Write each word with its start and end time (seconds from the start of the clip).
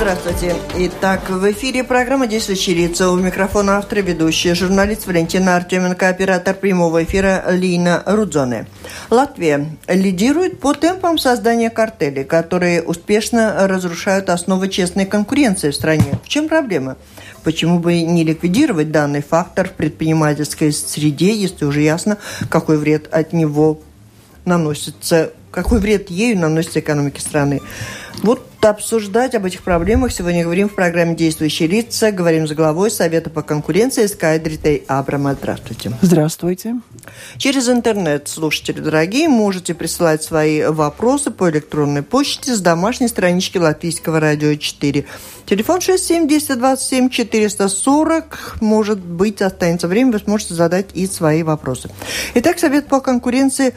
Здравствуйте. 0.00 0.56
Итак, 0.78 1.28
в 1.28 1.52
эфире 1.52 1.84
программа 1.84 2.26
«Действующие 2.26 2.74
лица». 2.74 3.10
У 3.10 3.18
микрофона 3.18 3.76
автор 3.76 3.98
и 3.98 4.02
ведущая, 4.02 4.54
журналист 4.54 5.06
Валентина 5.06 5.56
Артеменко, 5.56 6.08
оператор 6.08 6.54
прямого 6.54 7.04
эфира 7.04 7.44
Лина 7.50 8.02
Рудзоне. 8.06 8.66
Латвия 9.10 9.66
лидирует 9.88 10.58
по 10.58 10.72
темпам 10.72 11.18
создания 11.18 11.68
картелей, 11.68 12.24
которые 12.24 12.80
успешно 12.82 13.68
разрушают 13.68 14.30
основы 14.30 14.70
честной 14.70 15.04
конкуренции 15.04 15.68
в 15.68 15.74
стране. 15.74 16.18
В 16.24 16.28
чем 16.30 16.48
проблема? 16.48 16.96
Почему 17.44 17.78
бы 17.78 18.00
не 18.00 18.24
ликвидировать 18.24 18.90
данный 18.90 19.20
фактор 19.20 19.68
в 19.68 19.72
предпринимательской 19.72 20.72
среде, 20.72 21.34
если 21.34 21.66
уже 21.66 21.82
ясно, 21.82 22.16
какой 22.48 22.78
вред 22.78 23.06
от 23.12 23.34
него 23.34 23.82
наносится, 24.46 25.32
какой 25.50 25.80
вред 25.80 26.10
ею 26.10 26.38
наносится 26.38 26.80
экономике 26.80 27.20
страны. 27.20 27.60
Вот 28.22 28.44
обсуждать 28.60 29.34
об 29.34 29.46
этих 29.46 29.62
проблемах 29.62 30.12
сегодня 30.12 30.42
говорим 30.42 30.68
в 30.68 30.74
программе 30.74 31.14
«Действующие 31.14 31.66
лица». 31.68 32.12
Говорим 32.12 32.46
за 32.46 32.54
главой 32.54 32.90
Совета 32.90 33.30
по 33.30 33.42
конкуренции 33.42 34.04
Скайдритей 34.06 34.84
Абрама. 34.86 35.34
Здравствуйте. 35.34 35.92
Здравствуйте. 36.02 36.76
Через 37.38 37.68
интернет, 37.70 38.28
слушатели 38.28 38.80
дорогие, 38.80 39.28
можете 39.28 39.72
присылать 39.72 40.22
свои 40.22 40.64
вопросы 40.64 41.30
по 41.30 41.48
электронной 41.48 42.02
почте 42.02 42.54
с 42.54 42.60
домашней 42.60 43.08
странички 43.08 43.56
Латвийского 43.56 44.20
радио 44.20 44.54
4. 44.54 45.06
Телефон 45.46 45.80
67 45.80 47.08
440. 47.08 48.58
Может 48.60 48.98
быть, 48.98 49.40
останется 49.40 49.88
время, 49.88 50.12
вы 50.12 50.18
сможете 50.18 50.54
задать 50.54 50.88
и 50.92 51.06
свои 51.06 51.42
вопросы. 51.42 51.88
Итак, 52.34 52.58
Совет 52.58 52.88
по 52.88 53.00
конкуренции 53.00 53.74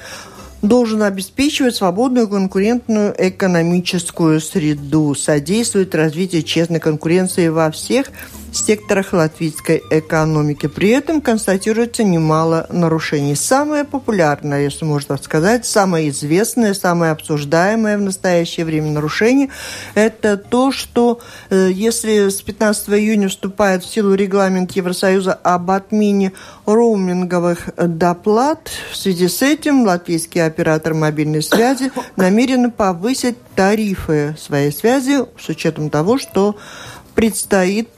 должен 0.63 1.03
обеспечивать 1.03 1.75
свободную 1.75 2.27
конкурентную 2.27 3.13
экономическую 3.17 4.39
среду, 4.39 5.13
содействовать 5.13 5.93
развитию 5.93 6.41
честной 6.41 6.79
конкуренции 6.79 7.49
во 7.49 7.69
всех 7.69 8.07
секторах 8.53 9.13
латвийской 9.13 9.83
экономики. 9.89 10.67
При 10.67 10.89
этом 10.89 11.21
констатируется 11.21 12.03
немало 12.03 12.67
нарушений. 12.69 13.35
Самое 13.35 13.83
популярное, 13.83 14.63
если 14.63 14.85
можно 14.85 15.17
сказать, 15.17 15.65
самое 15.65 16.09
известное, 16.09 16.73
самое 16.73 17.11
обсуждаемое 17.11 17.97
в 17.97 18.01
настоящее 18.01 18.65
время 18.65 18.91
нарушение– 18.91 19.49
это 19.95 20.37
то, 20.37 20.71
что 20.71 21.19
э, 21.49 21.69
если 21.73 22.29
с 22.29 22.41
15 22.41 22.89
июня 22.89 23.29
вступает 23.29 23.83
в 23.83 23.91
силу 23.91 24.13
регламент 24.13 24.71
Евросоюза 24.71 25.33
об 25.33 25.71
отмене 25.71 26.33
роуминговых 26.65 27.69
доплат, 27.77 28.69
в 28.91 28.97
связи 28.97 29.27
с 29.27 29.41
этим 29.41 29.83
латвийские 29.83 30.45
операторы 30.45 30.95
мобильной 30.95 31.41
связи 31.41 31.91
намерены 32.15 32.71
повысить 32.71 33.37
тарифы 33.55 34.35
своей 34.39 34.71
связи 34.71 35.25
с 35.39 35.49
учетом 35.49 35.89
того, 35.89 36.17
что 36.17 36.55
предстоит 37.15 37.89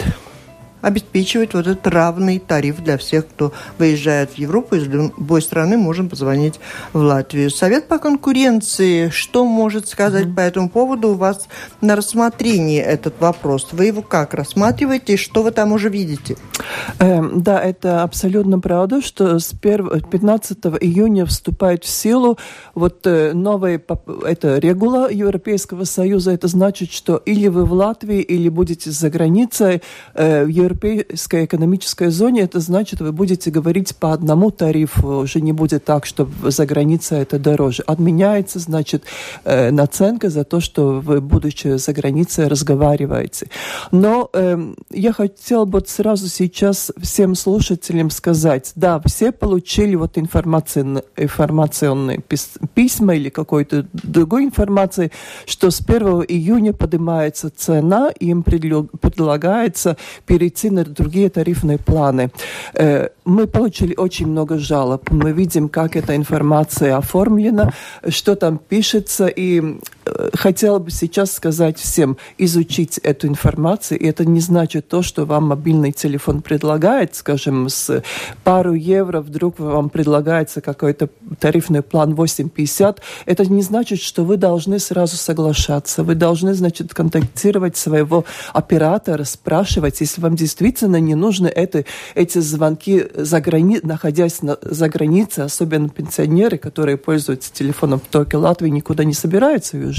обеспечивать 0.85 1.55
вот 1.55 1.65
этот 1.65 1.87
равный 1.87 2.37
тариф 2.37 2.83
для 2.83 2.99
всех, 2.99 3.27
кто 3.27 3.51
выезжает 3.79 4.31
в 4.31 4.37
Европу 4.37 4.75
из 4.75 4.85
любой 4.85 5.41
страны, 5.41 5.77
можем 5.77 6.09
позвонить 6.09 6.59
в 6.93 6.99
Латвию. 6.99 7.49
Совет 7.49 7.87
по 7.87 7.97
конкуренции, 7.97 9.09
что 9.09 9.45
может 9.45 9.87
сказать 9.87 10.27
mm-hmm. 10.27 10.35
по 10.35 10.39
этому 10.41 10.69
поводу? 10.69 11.09
У 11.09 11.13
вас 11.15 11.47
на 11.81 11.95
рассмотрении 11.95 12.79
этот 12.79 13.19
вопрос. 13.19 13.69
Вы 13.71 13.85
его 13.85 14.03
как 14.03 14.35
рассматриваете 14.35 15.13
и 15.13 15.17
что 15.17 15.41
вы 15.41 15.49
там 15.49 15.71
уже 15.71 15.89
видите? 15.89 16.37
Э, 16.99 17.19
да, 17.33 17.59
это 17.59 18.03
абсолютно 18.03 18.59
правда, 18.59 19.01
что 19.01 19.39
с 19.39 19.53
15 19.55 20.57
июня 20.81 21.25
вступает 21.25 21.83
в 21.83 21.89
силу 21.89 22.37
вот 22.75 23.07
э, 23.07 23.33
новая 23.33 23.81
это 24.23 24.59
регула 24.59 25.09
Европейского 25.09 25.85
Союза. 25.85 26.31
Это 26.31 26.47
значит, 26.47 26.91
что 26.91 27.17
или 27.25 27.47
вы 27.47 27.65
в 27.65 27.73
Латвии, 27.73 28.21
или 28.21 28.49
будете 28.49 28.91
за 28.91 29.09
границей 29.09 29.81
э, 30.13 30.45
европейской 30.75 31.45
экономической 31.45 32.09
зоне, 32.09 32.41
это 32.41 32.59
значит, 32.59 32.99
вы 32.99 33.11
будете 33.11 33.51
говорить 33.51 33.95
по 33.95 34.13
одному 34.13 34.51
тарифу, 34.51 35.19
уже 35.19 35.41
не 35.41 35.53
будет 35.53 35.85
так, 35.85 36.05
что 36.05 36.29
за 36.43 36.65
границей 36.65 37.19
это 37.19 37.39
дороже. 37.39 37.83
Отменяется, 37.87 38.59
значит, 38.59 39.03
э, 39.43 39.71
наценка 39.71 40.29
за 40.29 40.43
то, 40.43 40.59
что 40.59 40.99
вы, 40.99 41.21
будучи 41.21 41.77
за 41.77 41.93
границей, 41.93 42.47
разговариваете. 42.47 43.47
Но 43.91 44.29
э, 44.33 44.73
я 44.89 45.13
хотела 45.13 45.65
бы 45.65 45.81
сразу 45.85 46.27
сейчас 46.27 46.91
всем 47.01 47.35
слушателям 47.35 48.09
сказать, 48.09 48.71
да, 48.75 49.01
все 49.05 49.31
получили 49.31 49.95
вот 49.95 50.17
информационные 50.17 52.23
письма 52.73 53.15
или 53.15 53.29
какой-то 53.29 53.85
другой 53.93 54.43
информации, 54.43 55.11
что 55.45 55.71
с 55.71 55.79
1 55.79 56.25
июня 56.27 56.73
поднимается 56.73 57.49
цена, 57.49 58.11
им 58.19 58.43
предлагается 58.43 59.95
перейти 60.25 60.64
на 60.69 60.83
другие 60.83 61.29
тарифные 61.29 61.77
планы. 61.77 62.31
Э, 62.73 63.09
мы 63.25 63.47
получили 63.47 63.95
очень 63.95 64.27
много 64.27 64.57
жалоб. 64.57 65.09
Мы 65.11 65.31
видим, 65.31 65.69
как 65.69 65.95
эта 65.95 66.15
информация 66.15 66.97
оформлена, 66.97 67.71
что 68.09 68.35
там 68.35 68.57
пишется. 68.57 69.27
И 69.27 69.79
хотела 70.33 70.79
бы 70.79 70.91
сейчас 70.91 71.33
сказать 71.33 71.79
всем, 71.79 72.17
изучить 72.37 72.97
эту 72.99 73.27
информацию. 73.27 73.99
И 73.99 74.05
это 74.05 74.25
не 74.25 74.39
значит 74.39 74.87
то, 74.87 75.01
что 75.01 75.25
вам 75.25 75.45
мобильный 75.45 75.91
телефон 75.91 76.41
предлагает, 76.41 77.15
скажем, 77.15 77.69
с 77.69 78.03
пару 78.43 78.73
евро 78.73 79.21
вдруг 79.21 79.59
вам 79.59 79.89
предлагается 79.89 80.61
какой-то 80.61 81.09
тарифный 81.39 81.81
план 81.81 82.13
8,50. 82.13 82.97
Это 83.25 83.45
не 83.45 83.61
значит, 83.61 83.99
что 83.99 84.23
вы 84.23 84.37
должны 84.37 84.79
сразу 84.79 85.17
соглашаться. 85.17 86.03
Вы 86.03 86.15
должны, 86.15 86.53
значит, 86.53 86.93
контактировать 86.93 87.77
своего 87.77 88.25
оператора, 88.53 89.23
спрашивать, 89.23 90.01
если 90.01 90.21
вам 90.21 90.35
действительно 90.35 90.99
не 90.99 91.15
нужны 91.15 91.47
это, 91.47 91.85
эти 92.13 92.39
звонки, 92.39 93.05
за 93.15 93.41
грани... 93.41 93.79
находясь 93.83 94.41
на... 94.41 94.57
за 94.61 94.89
границей, 94.89 95.45
особенно 95.45 95.89
пенсионеры, 95.89 96.57
которые 96.57 96.97
пользуются 96.97 97.51
телефоном 97.51 97.99
в 97.99 98.07
Токио, 98.11 98.39
Латвии, 98.39 98.69
никуда 98.69 99.03
не 99.03 99.13
собираются 99.13 99.77
уезжать. 99.77 99.94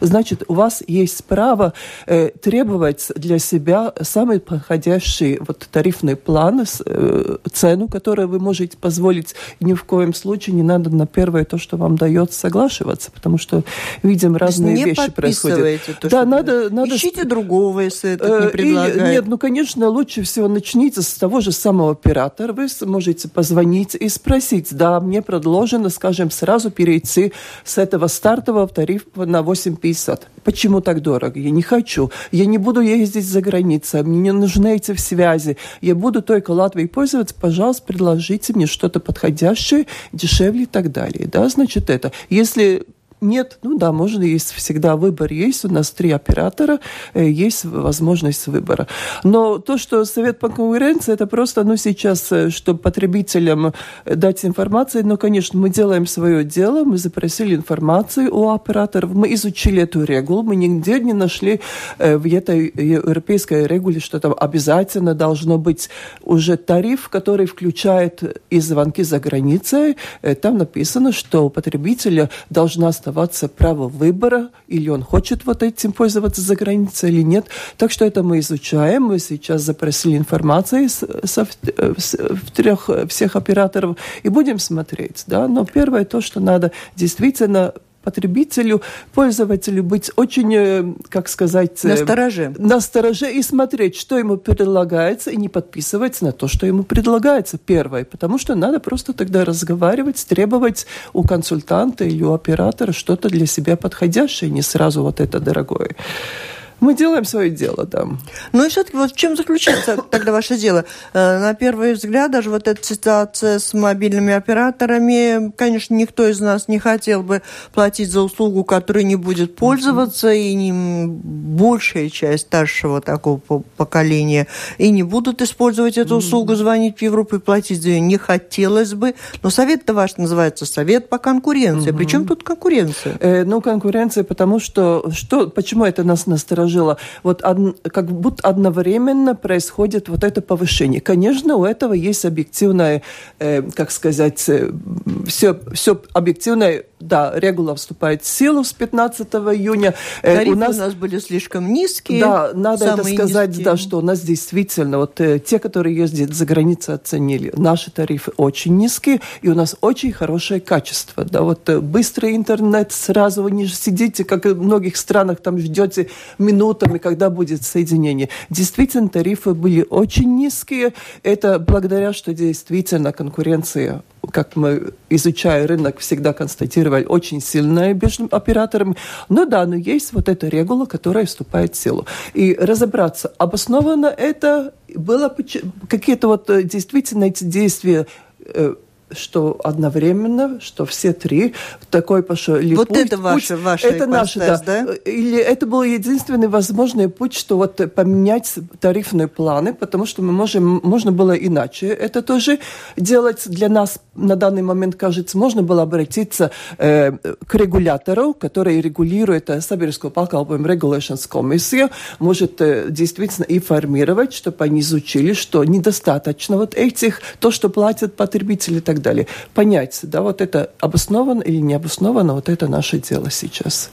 Значит, 0.00 0.42
у 0.48 0.54
вас 0.54 0.82
есть 0.86 1.24
право 1.24 1.72
э, 2.06 2.30
требовать 2.30 3.08
для 3.14 3.38
себя 3.38 3.92
самый 4.02 4.40
подходящий 4.40 5.38
вот, 5.40 5.68
тарифный 5.70 6.16
план, 6.16 6.64
э, 6.84 7.36
цену, 7.52 7.88
которую 7.88 8.28
вы 8.28 8.38
можете 8.38 8.76
позволить. 8.76 9.34
ни 9.60 9.74
в 9.74 9.84
коем 9.84 10.14
случае 10.14 10.56
не 10.56 10.62
надо 10.62 10.90
на 10.90 11.06
первое 11.06 11.44
то, 11.44 11.58
что 11.58 11.76
вам 11.76 11.96
дается, 11.96 12.38
соглашиваться, 12.38 13.10
потому 13.10 13.38
что 13.38 13.62
видим 14.02 14.36
разные 14.36 14.74
не 14.74 14.84
вещи 14.84 15.10
происходят. 15.10 15.80
То, 16.00 16.08
да, 16.08 16.24
надо, 16.24 16.70
надо... 16.70 16.96
Ищите 16.96 17.24
другого, 17.24 17.80
если 17.80 18.12
это 18.12 18.40
не 18.40 18.46
э, 18.46 18.50
предлагает. 18.50 18.96
И, 18.96 19.00
нет, 19.00 19.24
ну, 19.26 19.38
конечно, 19.38 19.88
лучше 19.88 20.22
всего 20.22 20.48
начните 20.48 21.02
с 21.02 21.14
того 21.14 21.40
же 21.40 21.52
самого 21.52 21.92
оператора. 21.92 22.52
Вы 22.52 22.68
можете 22.86 23.28
позвонить 23.28 23.94
и 23.94 24.08
спросить, 24.08 24.68
да, 24.70 25.00
мне 25.00 25.22
предложено, 25.22 25.90
скажем, 25.90 26.30
сразу 26.30 26.70
перейти 26.70 27.32
с 27.64 27.78
этого 27.78 28.06
стартового 28.06 28.68
тарифа 28.68 29.26
на 29.26 29.35
8,50. 29.40 30.22
Почему 30.44 30.80
так 30.80 31.02
дорого? 31.02 31.38
Я 31.38 31.50
не 31.50 31.62
хочу. 31.62 32.10
Я 32.30 32.46
не 32.46 32.58
буду 32.58 32.80
ездить 32.80 33.24
за 33.26 33.40
границей. 33.40 34.02
Мне 34.02 34.20
не 34.20 34.32
нужны 34.32 34.76
эти 34.76 34.94
связи. 34.96 35.56
Я 35.80 35.94
буду 35.94 36.22
только 36.22 36.52
Латвией 36.52 36.88
пользоваться. 36.88 37.34
Пожалуйста, 37.34 37.84
предложите 37.86 38.52
мне 38.52 38.66
что-то 38.66 39.00
подходящее, 39.00 39.86
дешевле 40.12 40.62
и 40.62 40.66
так 40.66 40.92
далее. 40.92 41.28
Да, 41.30 41.48
значит, 41.48 41.90
это. 41.90 42.12
Если 42.30 42.86
нет, 43.26 43.58
ну 43.62 43.76
да, 43.76 43.92
можно, 43.92 44.22
есть 44.22 44.52
всегда 44.52 44.96
выбор 44.96 45.32
есть. 45.32 45.64
У 45.64 45.68
нас 45.68 45.90
три 45.90 46.10
оператора, 46.10 46.78
э, 47.14 47.28
есть 47.28 47.64
возможность 47.64 48.46
выбора. 48.46 48.86
Но 49.24 49.58
то, 49.58 49.78
что 49.78 50.04
Совет 50.04 50.38
по 50.38 50.48
конкуренции, 50.48 51.12
это 51.12 51.26
просто, 51.26 51.64
ну, 51.64 51.76
сейчас, 51.76 52.32
э, 52.32 52.50
чтобы 52.50 52.78
потребителям 52.78 53.72
дать 54.04 54.44
информацию, 54.44 55.06
ну, 55.06 55.16
конечно, 55.16 55.58
мы 55.58 55.70
делаем 55.70 56.06
свое 56.06 56.44
дело, 56.44 56.84
мы 56.84 56.98
запросили 56.98 57.54
информацию 57.54 58.34
у 58.34 58.50
операторов, 58.50 59.12
мы 59.12 59.34
изучили 59.34 59.82
эту 59.82 60.04
регулу, 60.04 60.42
мы 60.42 60.56
нигде 60.56 61.00
не 61.00 61.12
нашли 61.12 61.60
э, 61.98 62.16
в 62.16 62.26
этой 62.26 62.72
европейской 62.74 63.66
регуле, 63.66 64.00
что 64.00 64.20
там 64.20 64.34
обязательно 64.38 65.14
должно 65.14 65.58
быть 65.58 65.90
уже 66.22 66.56
тариф, 66.56 67.08
который 67.08 67.46
включает 67.46 68.22
и 68.50 68.60
звонки 68.60 69.02
за 69.02 69.18
границей. 69.18 69.96
Там 70.42 70.58
написано, 70.58 71.12
что 71.12 71.46
у 71.46 71.50
потребителя 71.50 72.30
должна 72.50 72.88
оставаться 72.88 73.15
право 73.48 73.88
выбора, 73.88 74.50
или 74.68 74.88
он 74.88 75.02
хочет 75.02 75.46
вот 75.46 75.62
этим 75.62 75.92
пользоваться 75.92 76.42
за 76.42 76.54
границей 76.54 77.10
или 77.10 77.22
нет. 77.22 77.46
Так 77.76 77.90
что 77.90 78.04
это 78.04 78.22
мы 78.22 78.40
изучаем. 78.40 79.04
Мы 79.04 79.18
сейчас 79.18 79.62
запросили 79.62 80.16
информацию 80.16 80.88
со, 80.88 81.08
с, 81.24 82.14
в 82.14 82.50
трех 82.50 82.90
всех 83.08 83.36
операторов 83.36 83.96
и 84.22 84.28
будем 84.28 84.58
смотреть. 84.58 85.24
Да? 85.26 85.48
Но 85.48 85.64
первое 85.64 86.04
то, 86.04 86.20
что 86.20 86.40
надо 86.40 86.72
действительно 86.94 87.72
потребителю, 88.06 88.82
пользователю 89.14 89.82
быть 89.82 90.12
очень, 90.14 90.54
э, 90.54 90.84
как 91.08 91.28
сказать... 91.28 91.84
Э, 91.84 91.88
настороже. 91.88 92.54
Настороже 92.56 93.32
и 93.32 93.42
смотреть, 93.42 93.96
что 93.96 94.16
ему 94.16 94.36
предлагается, 94.36 95.32
и 95.32 95.36
не 95.36 95.48
подписываться 95.48 96.24
на 96.24 96.32
то, 96.32 96.46
что 96.46 96.66
ему 96.66 96.84
предлагается 96.84 97.58
первое. 97.58 98.04
Потому 98.04 98.38
что 98.38 98.54
надо 98.54 98.78
просто 98.78 99.12
тогда 99.12 99.44
разговаривать, 99.44 100.24
требовать 100.28 100.86
у 101.12 101.24
консультанта 101.24 102.04
или 102.04 102.22
у 102.22 102.32
оператора 102.32 102.92
что-то 102.92 103.28
для 103.28 103.46
себя 103.46 103.76
подходящее, 103.76 104.50
не 104.50 104.62
сразу 104.62 105.02
вот 105.02 105.20
это 105.20 105.40
дорогое. 105.40 105.96
Мы 106.80 106.94
делаем 106.94 107.24
свое 107.24 107.50
дело, 107.50 107.86
да. 107.86 108.06
Ну 108.52 108.64
и 108.64 108.68
все-таки 108.68 108.96
вот 108.96 109.12
в 109.12 109.16
чем 109.16 109.36
заключается 109.36 109.96
тогда 110.10 110.32
ваше 110.32 110.58
дело? 110.58 110.84
Э, 111.14 111.38
на 111.38 111.54
первый 111.54 111.94
взгляд, 111.94 112.30
даже 112.30 112.50
вот 112.50 112.68
эта 112.68 112.84
ситуация 112.84 113.58
с 113.58 113.72
мобильными 113.72 114.34
операторами, 114.34 115.52
конечно, 115.56 115.94
никто 115.94 116.28
из 116.28 116.40
нас 116.40 116.68
не 116.68 116.78
хотел 116.78 117.22
бы 117.22 117.40
платить 117.72 118.10
за 118.10 118.20
услугу, 118.20 118.62
которой 118.64 119.04
не 119.04 119.16
будет 119.16 119.56
пользоваться, 119.56 120.30
и 120.32 120.52
не 120.54 121.06
большая 121.06 122.10
часть 122.10 122.46
старшего 122.46 123.00
такого 123.00 123.38
поколения 123.76 124.46
и 124.76 124.90
не 124.90 125.02
будут 125.02 125.40
использовать 125.40 125.96
эту 125.96 126.16
услугу, 126.16 126.54
звонить 126.54 126.98
в 126.98 127.02
Европу 127.02 127.36
и 127.36 127.38
платить 127.38 127.82
за 127.82 127.88
нее 127.90 128.00
не 128.00 128.18
хотелось 128.18 128.92
бы. 128.92 129.14
Но 129.42 129.50
совет-то 129.50 129.94
ваш 129.94 130.18
называется 130.18 130.66
совет 130.66 131.08
по 131.08 131.18
конкуренции. 131.18 131.92
Причем 131.92 132.26
тут 132.26 132.42
конкуренция? 132.42 133.16
Э, 133.20 133.44
ну, 133.44 133.62
конкуренция, 133.62 134.24
потому 134.24 134.60
что, 134.60 135.10
что 135.12 135.48
почему 135.48 135.84
это 135.84 136.04
нас 136.04 136.26
насторожило? 136.26 136.65
Предложила, 136.66 136.96
вот 137.22 137.44
од, 137.44 137.80
как 137.92 138.06
будто 138.06 138.48
одновременно 138.48 139.34
происходит 139.34 140.08
вот 140.08 140.24
это 140.24 140.42
повышение. 140.42 141.00
Конечно, 141.00 141.56
у 141.56 141.64
этого 141.64 141.94
есть 141.94 142.24
объективное, 142.24 143.02
э, 143.38 143.62
как 143.62 143.90
сказать, 143.90 144.48
э, 144.48 144.70
все, 145.26 145.58
все 145.72 146.00
объективное 146.12 146.84
да, 147.00 147.32
регула 147.34 147.74
вступает 147.74 148.22
в 148.22 148.26
силу 148.26 148.64
с 148.64 148.72
15 148.72 149.26
июня. 149.26 149.94
Э, 150.22 150.36
Тарифы 150.36 150.56
у 150.56 150.58
нас, 150.58 150.76
у 150.76 150.78
нас 150.78 150.94
были 150.94 151.18
слишком 151.18 151.72
низкие. 151.72 152.20
Да, 152.20 152.50
надо 152.54 152.86
это 152.86 153.04
сказать, 153.04 153.50
низкие. 153.50 153.64
да, 153.64 153.76
что 153.76 153.98
у 153.98 154.00
нас 154.00 154.20
действительно, 154.20 154.98
вот 154.98 155.20
э, 155.20 155.38
те, 155.38 155.58
которые 155.58 155.94
ездят 155.94 156.34
за 156.34 156.46
границей, 156.46 156.94
оценили, 156.94 157.52
наши 157.56 157.90
тарифы 157.90 158.32
очень 158.36 158.76
низкие, 158.76 159.20
и 159.42 159.48
у 159.48 159.54
нас 159.54 159.76
очень 159.80 160.12
хорошее 160.12 160.60
качество. 160.60 161.24
Да, 161.24 161.42
вот 161.42 161.68
э, 161.68 161.80
быстрый 161.80 162.34
интернет, 162.34 162.92
сразу 162.92 163.42
вы 163.42 163.50
не 163.50 163.66
сидите, 163.66 164.24
как 164.24 164.46
и 164.46 164.50
в 164.50 164.62
многих 164.62 164.96
странах, 164.96 165.40
там 165.40 165.58
ждете 165.58 166.08
минутами, 166.38 166.98
когда 166.98 167.28
будет 167.28 167.62
соединение. 167.62 168.30
Действительно, 168.48 169.08
тарифы 169.08 169.52
были 169.52 169.86
очень 169.88 170.34
низкие. 170.36 170.94
Это 171.22 171.58
благодаря, 171.58 172.12
что 172.12 172.32
действительно 172.32 173.12
конкуренция 173.12 174.02
как 174.30 174.56
мы, 174.56 174.92
изучая 175.10 175.66
рынок, 175.66 175.98
всегда 175.98 176.32
констатировали, 176.32 177.04
очень 177.04 177.40
сильная 177.40 177.94
между 177.94 178.28
операторами. 178.30 178.96
Но 179.28 179.44
да, 179.44 179.66
но 179.66 179.76
есть 179.76 180.12
вот 180.12 180.28
эта 180.28 180.48
регула, 180.48 180.86
которая 180.86 181.26
вступает 181.26 181.74
в 181.74 181.78
силу. 181.78 182.06
И 182.34 182.54
разобраться, 182.54 183.32
обоснованно 183.38 184.06
это 184.06 184.72
было 184.94 185.34
какие-то 185.88 186.28
вот 186.28 186.48
э, 186.50 186.62
действительно 186.62 187.24
эти 187.24 187.44
действия 187.44 188.06
э, 188.44 188.74
что 189.10 189.58
одновременно, 189.62 190.60
что 190.60 190.84
все 190.84 191.12
три 191.12 191.54
такой 191.90 192.22
пошли 192.22 192.74
Вот 192.74 192.88
путь, 192.88 192.98
это 192.98 193.16
ваше, 193.16 193.56
ваше 193.56 193.86
это 193.86 194.06
наше, 194.06 194.38
да. 194.38 194.60
да. 194.64 194.94
Или 195.04 195.38
это 195.38 195.66
был 195.66 195.82
единственный 195.82 196.48
возможный 196.48 197.08
путь, 197.08 197.34
что 197.34 197.56
вот 197.56 197.80
поменять 197.94 198.54
тарифные 198.80 199.28
планы, 199.28 199.74
потому 199.74 200.06
что 200.06 200.22
мы 200.22 200.32
можем, 200.32 200.80
можно 200.82 201.12
было 201.12 201.32
иначе 201.32 201.86
это 201.88 202.22
тоже 202.22 202.58
делать. 202.96 203.44
Для 203.46 203.68
нас 203.68 203.98
на 204.14 204.36
данный 204.36 204.62
момент, 204.62 204.96
кажется, 204.96 205.38
можно 205.38 205.62
было 205.62 205.82
обратиться 205.82 206.50
э, 206.78 207.12
к 207.46 207.54
регулятору, 207.54 208.34
который 208.34 208.80
регулирует 208.80 209.50
э, 209.50 209.60
Сабирскую 209.60 210.10
пакалпуем 210.10 210.66
Regulations 210.66 211.28
комиссию, 211.28 211.90
может 212.18 212.60
э, 212.60 212.86
действительно 212.88 213.44
информировать, 213.48 214.32
чтобы 214.32 214.64
они 214.64 214.80
изучили, 214.80 215.32
что 215.32 215.64
недостаточно 215.64 216.56
вот 216.56 216.74
этих, 216.74 217.20
то, 217.38 217.50
что 217.50 217.68
платят 217.68 218.16
потребители, 218.16 218.80
так 218.80 218.95
так 218.96 219.02
далее. 219.02 219.26
Понять, 219.54 220.00
да, 220.02 220.22
вот 220.22 220.40
это 220.40 220.70
обосновано 220.80 221.42
или 221.42 221.58
не 221.58 221.74
обосновано, 221.74 222.34
вот 222.34 222.48
это 222.48 222.68
наше 222.68 222.98
дело 222.98 223.30
сейчас. 223.30 223.90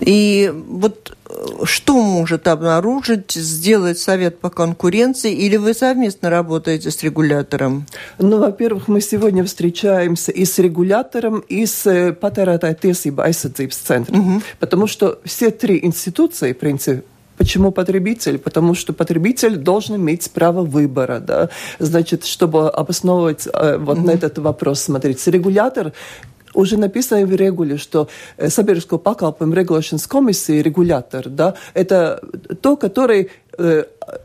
И 0.00 0.52
вот 0.68 1.16
э, 1.28 1.64
что 1.64 2.00
может 2.00 2.48
обнаружить, 2.48 3.32
сделать 3.32 3.98
совет 3.98 4.38
по 4.38 4.50
конкуренции, 4.50 5.32
или 5.32 5.56
вы 5.56 5.74
совместно 5.74 6.30
работаете 6.30 6.90
с 6.90 7.02
регулятором? 7.02 7.86
Ну, 8.18 8.38
во-первых, 8.38 8.88
мы 8.88 9.00
сегодня 9.00 9.44
встречаемся 9.44 10.32
и 10.32 10.44
с 10.44 10.58
регулятором, 10.58 11.40
и 11.40 11.66
с 11.66 11.86
э, 11.86 12.12
Патаратай 12.12 12.74
Тесиба 12.74 13.24
Айсадзибс 13.24 13.76
центром, 13.76 14.20
угу. 14.20 14.42
потому 14.58 14.86
что 14.86 15.18
все 15.24 15.50
три 15.50 15.84
институции, 15.84 16.52
в 16.52 16.58
принципе, 16.58 17.02
Почему 17.42 17.72
потребитель? 17.72 18.38
Потому 18.38 18.74
что 18.74 18.92
потребитель 18.92 19.56
должен 19.56 19.96
иметь 19.96 20.30
право 20.30 20.62
выбора, 20.62 21.18
да. 21.18 21.48
Значит, 21.80 22.24
чтобы 22.24 22.70
обосновывать 22.70 23.48
э, 23.52 23.78
вот 23.78 23.98
mm-hmm. 23.98 24.06
на 24.06 24.10
этот 24.12 24.38
вопрос, 24.38 24.82
смотрите, 24.82 25.28
регулятор 25.32 25.92
уже 26.54 26.76
написано 26.76 27.26
в 27.26 27.34
регуле, 27.34 27.78
что 27.78 28.08
э, 28.36 28.48
Сабирского 28.48 28.98
пакалпом 28.98 29.52
регулационной 29.52 30.04
комиссии 30.08 30.62
регулятор, 30.62 31.28
да, 31.28 31.54
это 31.74 32.22
то, 32.60 32.76
который 32.76 33.30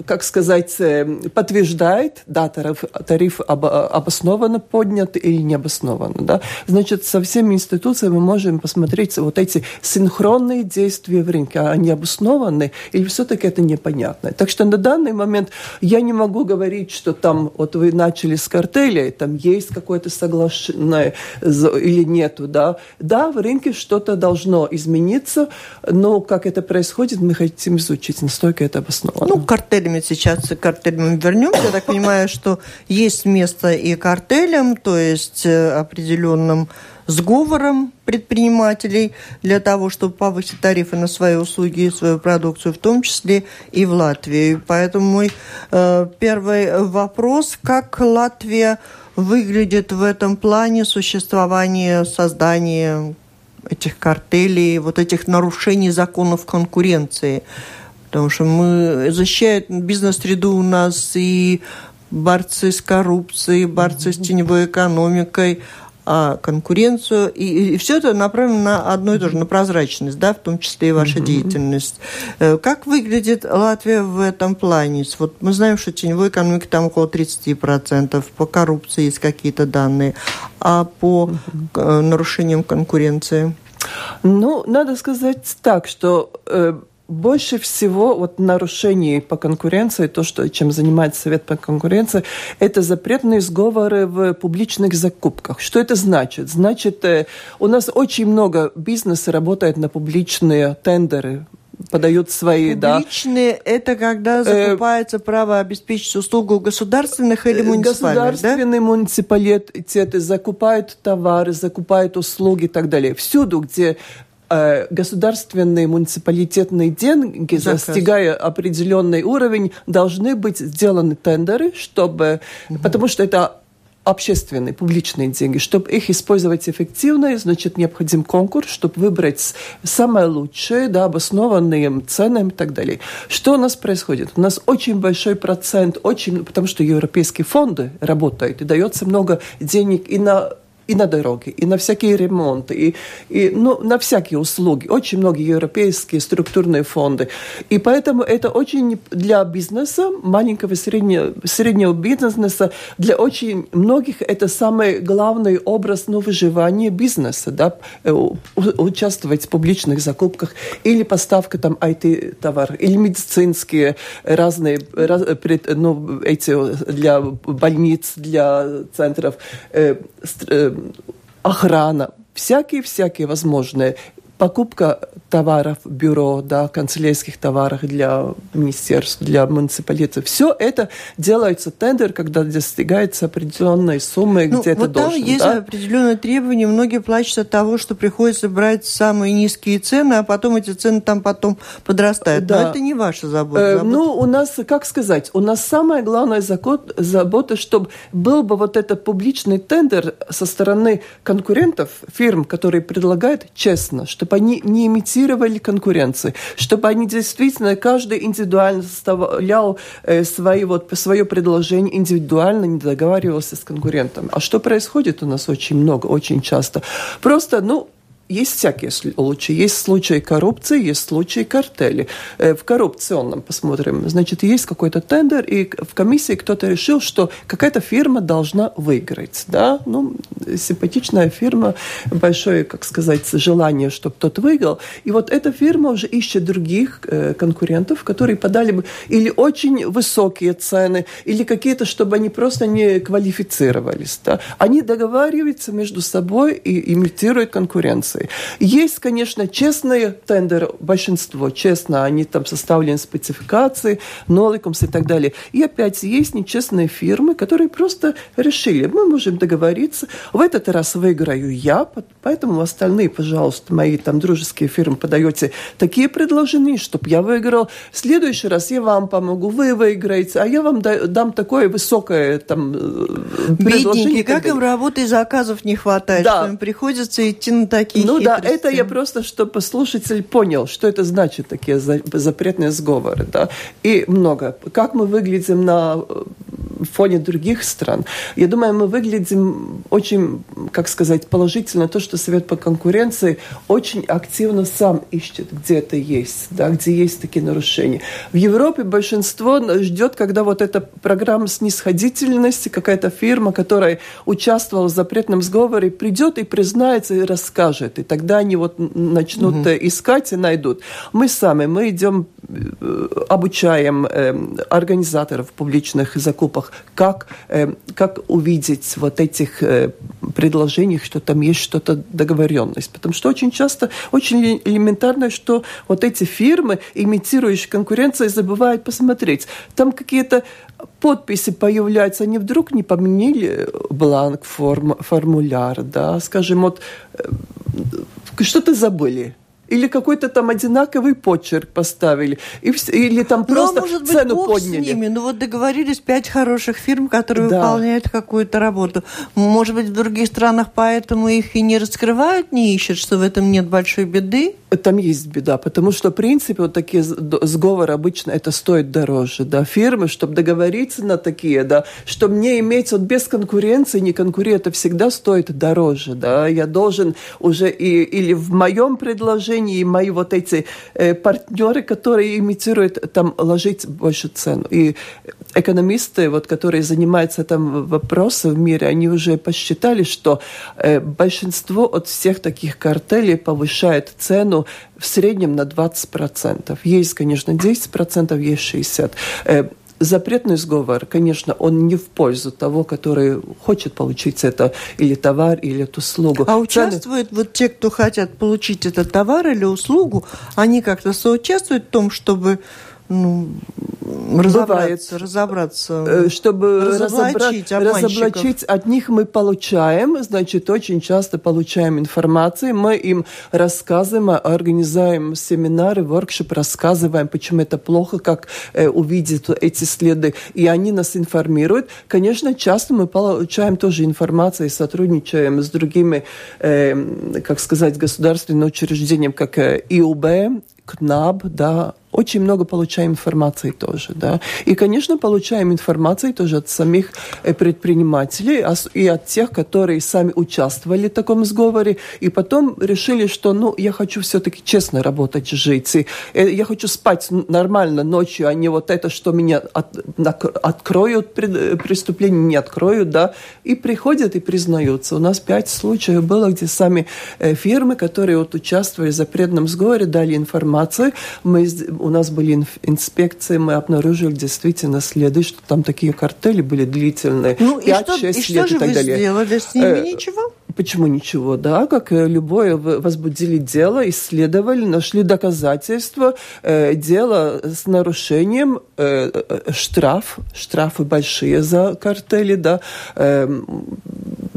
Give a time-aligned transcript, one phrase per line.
[0.05, 6.21] как сказать, э, подтверждает, да, тариф, тариф об, обоснованно поднят или не обоснованно.
[6.21, 6.41] Да?
[6.67, 11.89] Значит, со всеми институциями мы можем посмотреть вот эти синхронные действия в рынке, а они
[11.89, 14.31] обоснованы или все-таки это непонятно.
[14.31, 15.49] Так что на данный момент
[15.81, 21.13] я не могу говорить, что там, вот вы начали с картеля, там есть какое-то соглашение
[21.41, 22.47] или нету.
[22.47, 22.77] Да?
[22.99, 25.49] да, в рынке что-то должно измениться,
[25.85, 29.16] но как это происходит, мы хотим изучить, настолько это обосновано.
[29.19, 31.63] Ну, картелями сейчас, к картелям вернемся.
[31.63, 36.67] Я так понимаю, что есть место и картелям, то есть э, определенным
[37.07, 43.01] сговором предпринимателей для того, чтобы повысить тарифы на свои услуги и свою продукцию, в том
[43.01, 44.59] числе и в Латвии.
[44.67, 45.31] Поэтому мой
[45.71, 48.77] э, первый вопрос, как Латвия
[49.15, 53.15] выглядит в этом плане существования, создания
[53.69, 57.43] этих картелей, вот этих нарушений законов конкуренции.
[58.07, 61.61] Потому что мы защищаем бизнес-среду у нас и
[62.09, 65.61] борцы с коррупцией, борцы с теневой экономикой,
[66.09, 67.33] а конкуренцию.
[67.33, 70.57] И, и все это направлено на одно и то же, на прозрачность, да, в том
[70.57, 71.99] числе и ваша деятельность.
[72.39, 75.03] Э, как выглядит Латвия в этом плане?
[75.19, 80.13] Вот мы знаем, что теневой экономика там около 30%, по коррупции есть какие-то данные,
[80.61, 81.29] а по
[81.75, 83.53] э, нарушениям конкуренции?
[84.23, 90.71] Ну, надо сказать так, что э, больше всего вот нарушений по конкуренции, то, что, чем
[90.71, 92.23] занимается Совет по конкуренции,
[92.59, 95.59] это запретные сговоры в публичных закупках.
[95.59, 96.49] Что это значит?
[96.49, 97.25] Значит, э,
[97.59, 101.45] у нас очень много бизнеса работает на публичные тендеры,
[101.91, 103.59] подают свои, Публичные да.
[103.63, 108.85] это когда э, закупается э, право обеспечить услугу государственных или муниципальных, Государственные да?
[108.85, 113.13] муниципалитеты закупают товары, закупают услуги и так далее.
[113.13, 117.85] Всюду, где Э, государственные муниципалитетные деньги, Заказ.
[117.85, 122.79] достигая определенный уровень, должны быть сделаны тендеры, чтобы, угу.
[122.79, 123.57] потому что это
[124.07, 125.57] общественные, публичные деньги.
[125.57, 132.51] Чтобы их использовать эффективно, значит, необходим конкурс, чтобы выбрать самое лучшее, да, обоснованные ценами и
[132.51, 132.99] так далее.
[133.27, 134.29] Что у нас происходит?
[134.37, 140.09] У нас очень большой процент, очень, потому что европейские фонды работают, и дается много денег
[140.09, 140.53] и на
[140.87, 142.95] и на дороги, и на всякие ремонты, и,
[143.29, 144.87] и ну, на всякие услуги.
[144.87, 147.27] Очень многие европейские структурные фонды.
[147.69, 154.99] И поэтому это очень для бизнеса, маленького среднего, среднего бизнеса, для очень многих это самый
[154.99, 158.11] главный образ ну, выживания бизнеса, да, э,
[158.55, 165.23] участвовать в публичных закупках или поставка там IT-товаров, или медицинские разные, раз,
[165.75, 166.55] ну, эти
[166.91, 169.35] для больниц, для центров,
[169.71, 169.95] э,
[170.47, 170.76] э,
[171.43, 173.95] охрана, всякие-всякие возможные
[174.37, 180.25] покупка товаров бюро, да, канцелярских товаров для министерств, для муниципалитетов.
[180.25, 185.19] Все это делается тендер, когда достигается определенной суммы, ну, где-то вот должен.
[185.19, 185.57] Там есть да?
[185.57, 186.67] определенные требования.
[186.67, 191.21] Многие плачут от того, что приходится брать самые низкие цены, а потом эти цены там
[191.21, 192.45] потом подрастают.
[192.45, 192.63] Да.
[192.63, 193.61] Но это не ваша забота.
[193.61, 193.89] Э, забота.
[193.89, 199.03] Ну, у нас, как сказать, у нас самая главная забота, чтобы был бы вот этот
[199.03, 206.33] публичный тендер со стороны конкурентов, фирм, которые предлагают честно, чтобы чтобы они не имитировали конкуренции,
[206.57, 213.59] чтобы они действительно, каждый индивидуально составлял э, свои, вот, свое предложение индивидуально, не договаривался с
[213.59, 214.29] конкурентом.
[214.31, 216.81] А что происходит у нас очень много, очень часто?
[217.21, 217.87] Просто, ну,
[218.29, 219.53] есть всякие случаи.
[219.53, 222.07] Есть случаи коррупции, есть случаи картели.
[222.37, 224.07] Э, в коррупционном посмотрим.
[224.09, 229.45] Значит, есть какой-то тендер, и в комиссии кто-то решил, что какая-то фирма должна выиграть.
[229.47, 229.79] Да?
[229.85, 230.15] Ну,
[230.57, 231.75] симпатичная фирма,
[232.11, 234.79] большое, как сказать, желание, чтобы тот выиграл.
[235.05, 240.53] И вот эта фирма уже ищет других э, конкурентов, которые подали бы или очень высокие
[240.53, 244.19] цены, или какие-то, чтобы они просто не квалифицировались.
[244.25, 244.39] Да?
[244.57, 248.29] Они договариваются между собой и имитируют конкуренцию информации.
[248.59, 255.33] Есть, конечно, честные тендеры, большинство честно, они там составлены спецификации, ноликумс и так далее.
[255.51, 261.55] И опять есть нечестные фирмы, которые просто решили, мы можем договориться, в этот раз выиграю
[261.55, 261.87] я,
[262.21, 267.69] поэтому остальные, пожалуйста, мои там дружеские фирмы подаете такие предложения, чтобы я выиграл.
[267.91, 272.73] В следующий раз я вам помогу, вы выиграете, а я вам дам такое высокое там
[272.73, 274.23] э, предложение.
[274.23, 276.43] как им работы и заказов не хватает, да.
[276.43, 280.87] что им приходится идти на такие ну да, это я просто, чтобы слушатель понял, что
[280.87, 283.25] это значит, такие запретные сговоры.
[283.31, 283.49] Да?
[283.83, 284.57] И много.
[284.71, 286.23] Как мы выглядим на э,
[286.85, 288.05] фоне других стран.
[288.35, 291.87] Я думаю, мы выглядим очень, как сказать, положительно.
[291.87, 293.37] То, что Совет по конкуренции
[293.67, 298.01] очень активно сам ищет, где это есть, да, где есть такие нарушения.
[298.31, 305.41] В Европе большинство ждет, когда вот эта программа снисходительности, какая-то фирма, которая участвовала в запретном
[305.41, 307.96] сговоре, придет и признается и расскажет.
[307.99, 309.69] И тогда они вот начнут угу.
[309.69, 310.81] искать и найдут.
[311.13, 314.33] Мы сами, мы идем, э, обучаем э,
[314.69, 317.27] организаторов публичных закупок как,
[317.95, 319.61] как увидеть вот этих
[320.35, 322.91] предложениях, что там есть что-то договоренность.
[322.91, 329.47] Потому что очень часто, очень элементарно, что вот эти фирмы, имитирующие конкуренцию, забывают посмотреть.
[329.75, 330.43] Там какие-то
[330.99, 336.81] подписи появляются, они вдруг не поменяли бланк, форм, формуляр, да, скажем, вот
[338.43, 339.35] что-то забыли
[339.67, 342.39] или какой-то там одинаковый почерк поставили.
[342.61, 344.83] И, или там просто ну, может быть, цену Бог подняли.
[344.83, 345.07] С ними.
[345.07, 347.57] Ну вот договорились пять хороших фирм, которые да.
[347.57, 349.03] выполняют какую-то работу.
[349.35, 353.51] Может быть, в других странах поэтому их и не раскрывают, не ищут, что в этом
[353.51, 354.55] нет большой беды?
[354.69, 359.63] Там есть беда, потому что, в принципе, вот такие сговоры обычно это стоит дороже, да,
[359.63, 364.71] фирмы, чтобы договориться на такие, да, чтобы не иметь вот без конкуренции, не конкурировать, это
[364.71, 370.33] всегда стоит дороже, да, я должен уже и, или в моем предложении, и мои вот
[370.33, 374.65] эти э, партнеры, которые имитируют, там ложить больше цену.
[374.69, 374.95] И
[375.55, 380.41] экономисты, вот, которые занимаются этим вопросом в мире, они уже посчитали, что
[380.75, 384.56] э, большинство от всех таких картелей повышает цену
[384.97, 386.77] в среднем на 20%.
[386.83, 389.11] Есть, конечно, 10%, есть 60%.
[389.45, 395.59] Э, запретный сговор, конечно, он не в пользу того, который хочет получить это или товар,
[395.59, 396.45] или эту услугу.
[396.47, 401.89] А участвуют вот те, кто хотят получить этот товар или услугу, они как-то соучаствуют в
[401.89, 402.59] том, чтобы
[403.09, 403.47] ну,
[404.37, 412.75] разобраться, разобраться, э, чтобы разоблачить, разоблачить от них мы получаем, значит, очень часто получаем информацию,
[412.75, 420.33] мы им рассказываем, организуем семинары, воркшоп, рассказываем, почему это плохо, как э, увидеть эти следы,
[420.53, 421.89] и они нас информируют.
[422.07, 426.23] Конечно, часто мы получаем тоже информацию и сотрудничаем с другими,
[426.59, 430.25] э, как сказать, государственными учреждениями, как э, ИУБ,
[430.85, 434.41] КНАБ, да, очень много получаем информации тоже, да.
[434.65, 437.11] И, конечно, получаем информацию тоже от самих
[437.43, 443.53] э, предпринимателей и от тех, которые сами участвовали в таком сговоре, и потом решили, что,
[443.53, 448.53] ну, я хочу все-таки честно работать, жить, и э, я хочу спать нормально ночью, а
[448.55, 449.97] не вот это, что меня от,
[450.63, 455.15] откроют преступление, не откроют, да, и приходят и признаются.
[455.15, 457.05] У нас пять случаев было, где сами
[457.37, 461.11] э, фирмы, которые вот участвовали в запретном сговоре, дали информацию,
[461.43, 461.67] мы,
[462.07, 467.57] у нас были инспекции, мы обнаружили действительно следы, что там такие картели были длительные.
[467.59, 469.17] Ну 5, и что, и что же так вы далее.
[469.17, 469.85] сделали с ними?
[469.85, 470.53] Э, ничего?
[470.75, 471.57] Почему ничего?
[471.57, 479.71] Да, как э, любое, возбудили дело, исследовали, нашли доказательства, э, дело с нарушением, э, э
[479.71, 482.79] штраф, штрафы большие за картели, да,
[483.15, 483.47] э,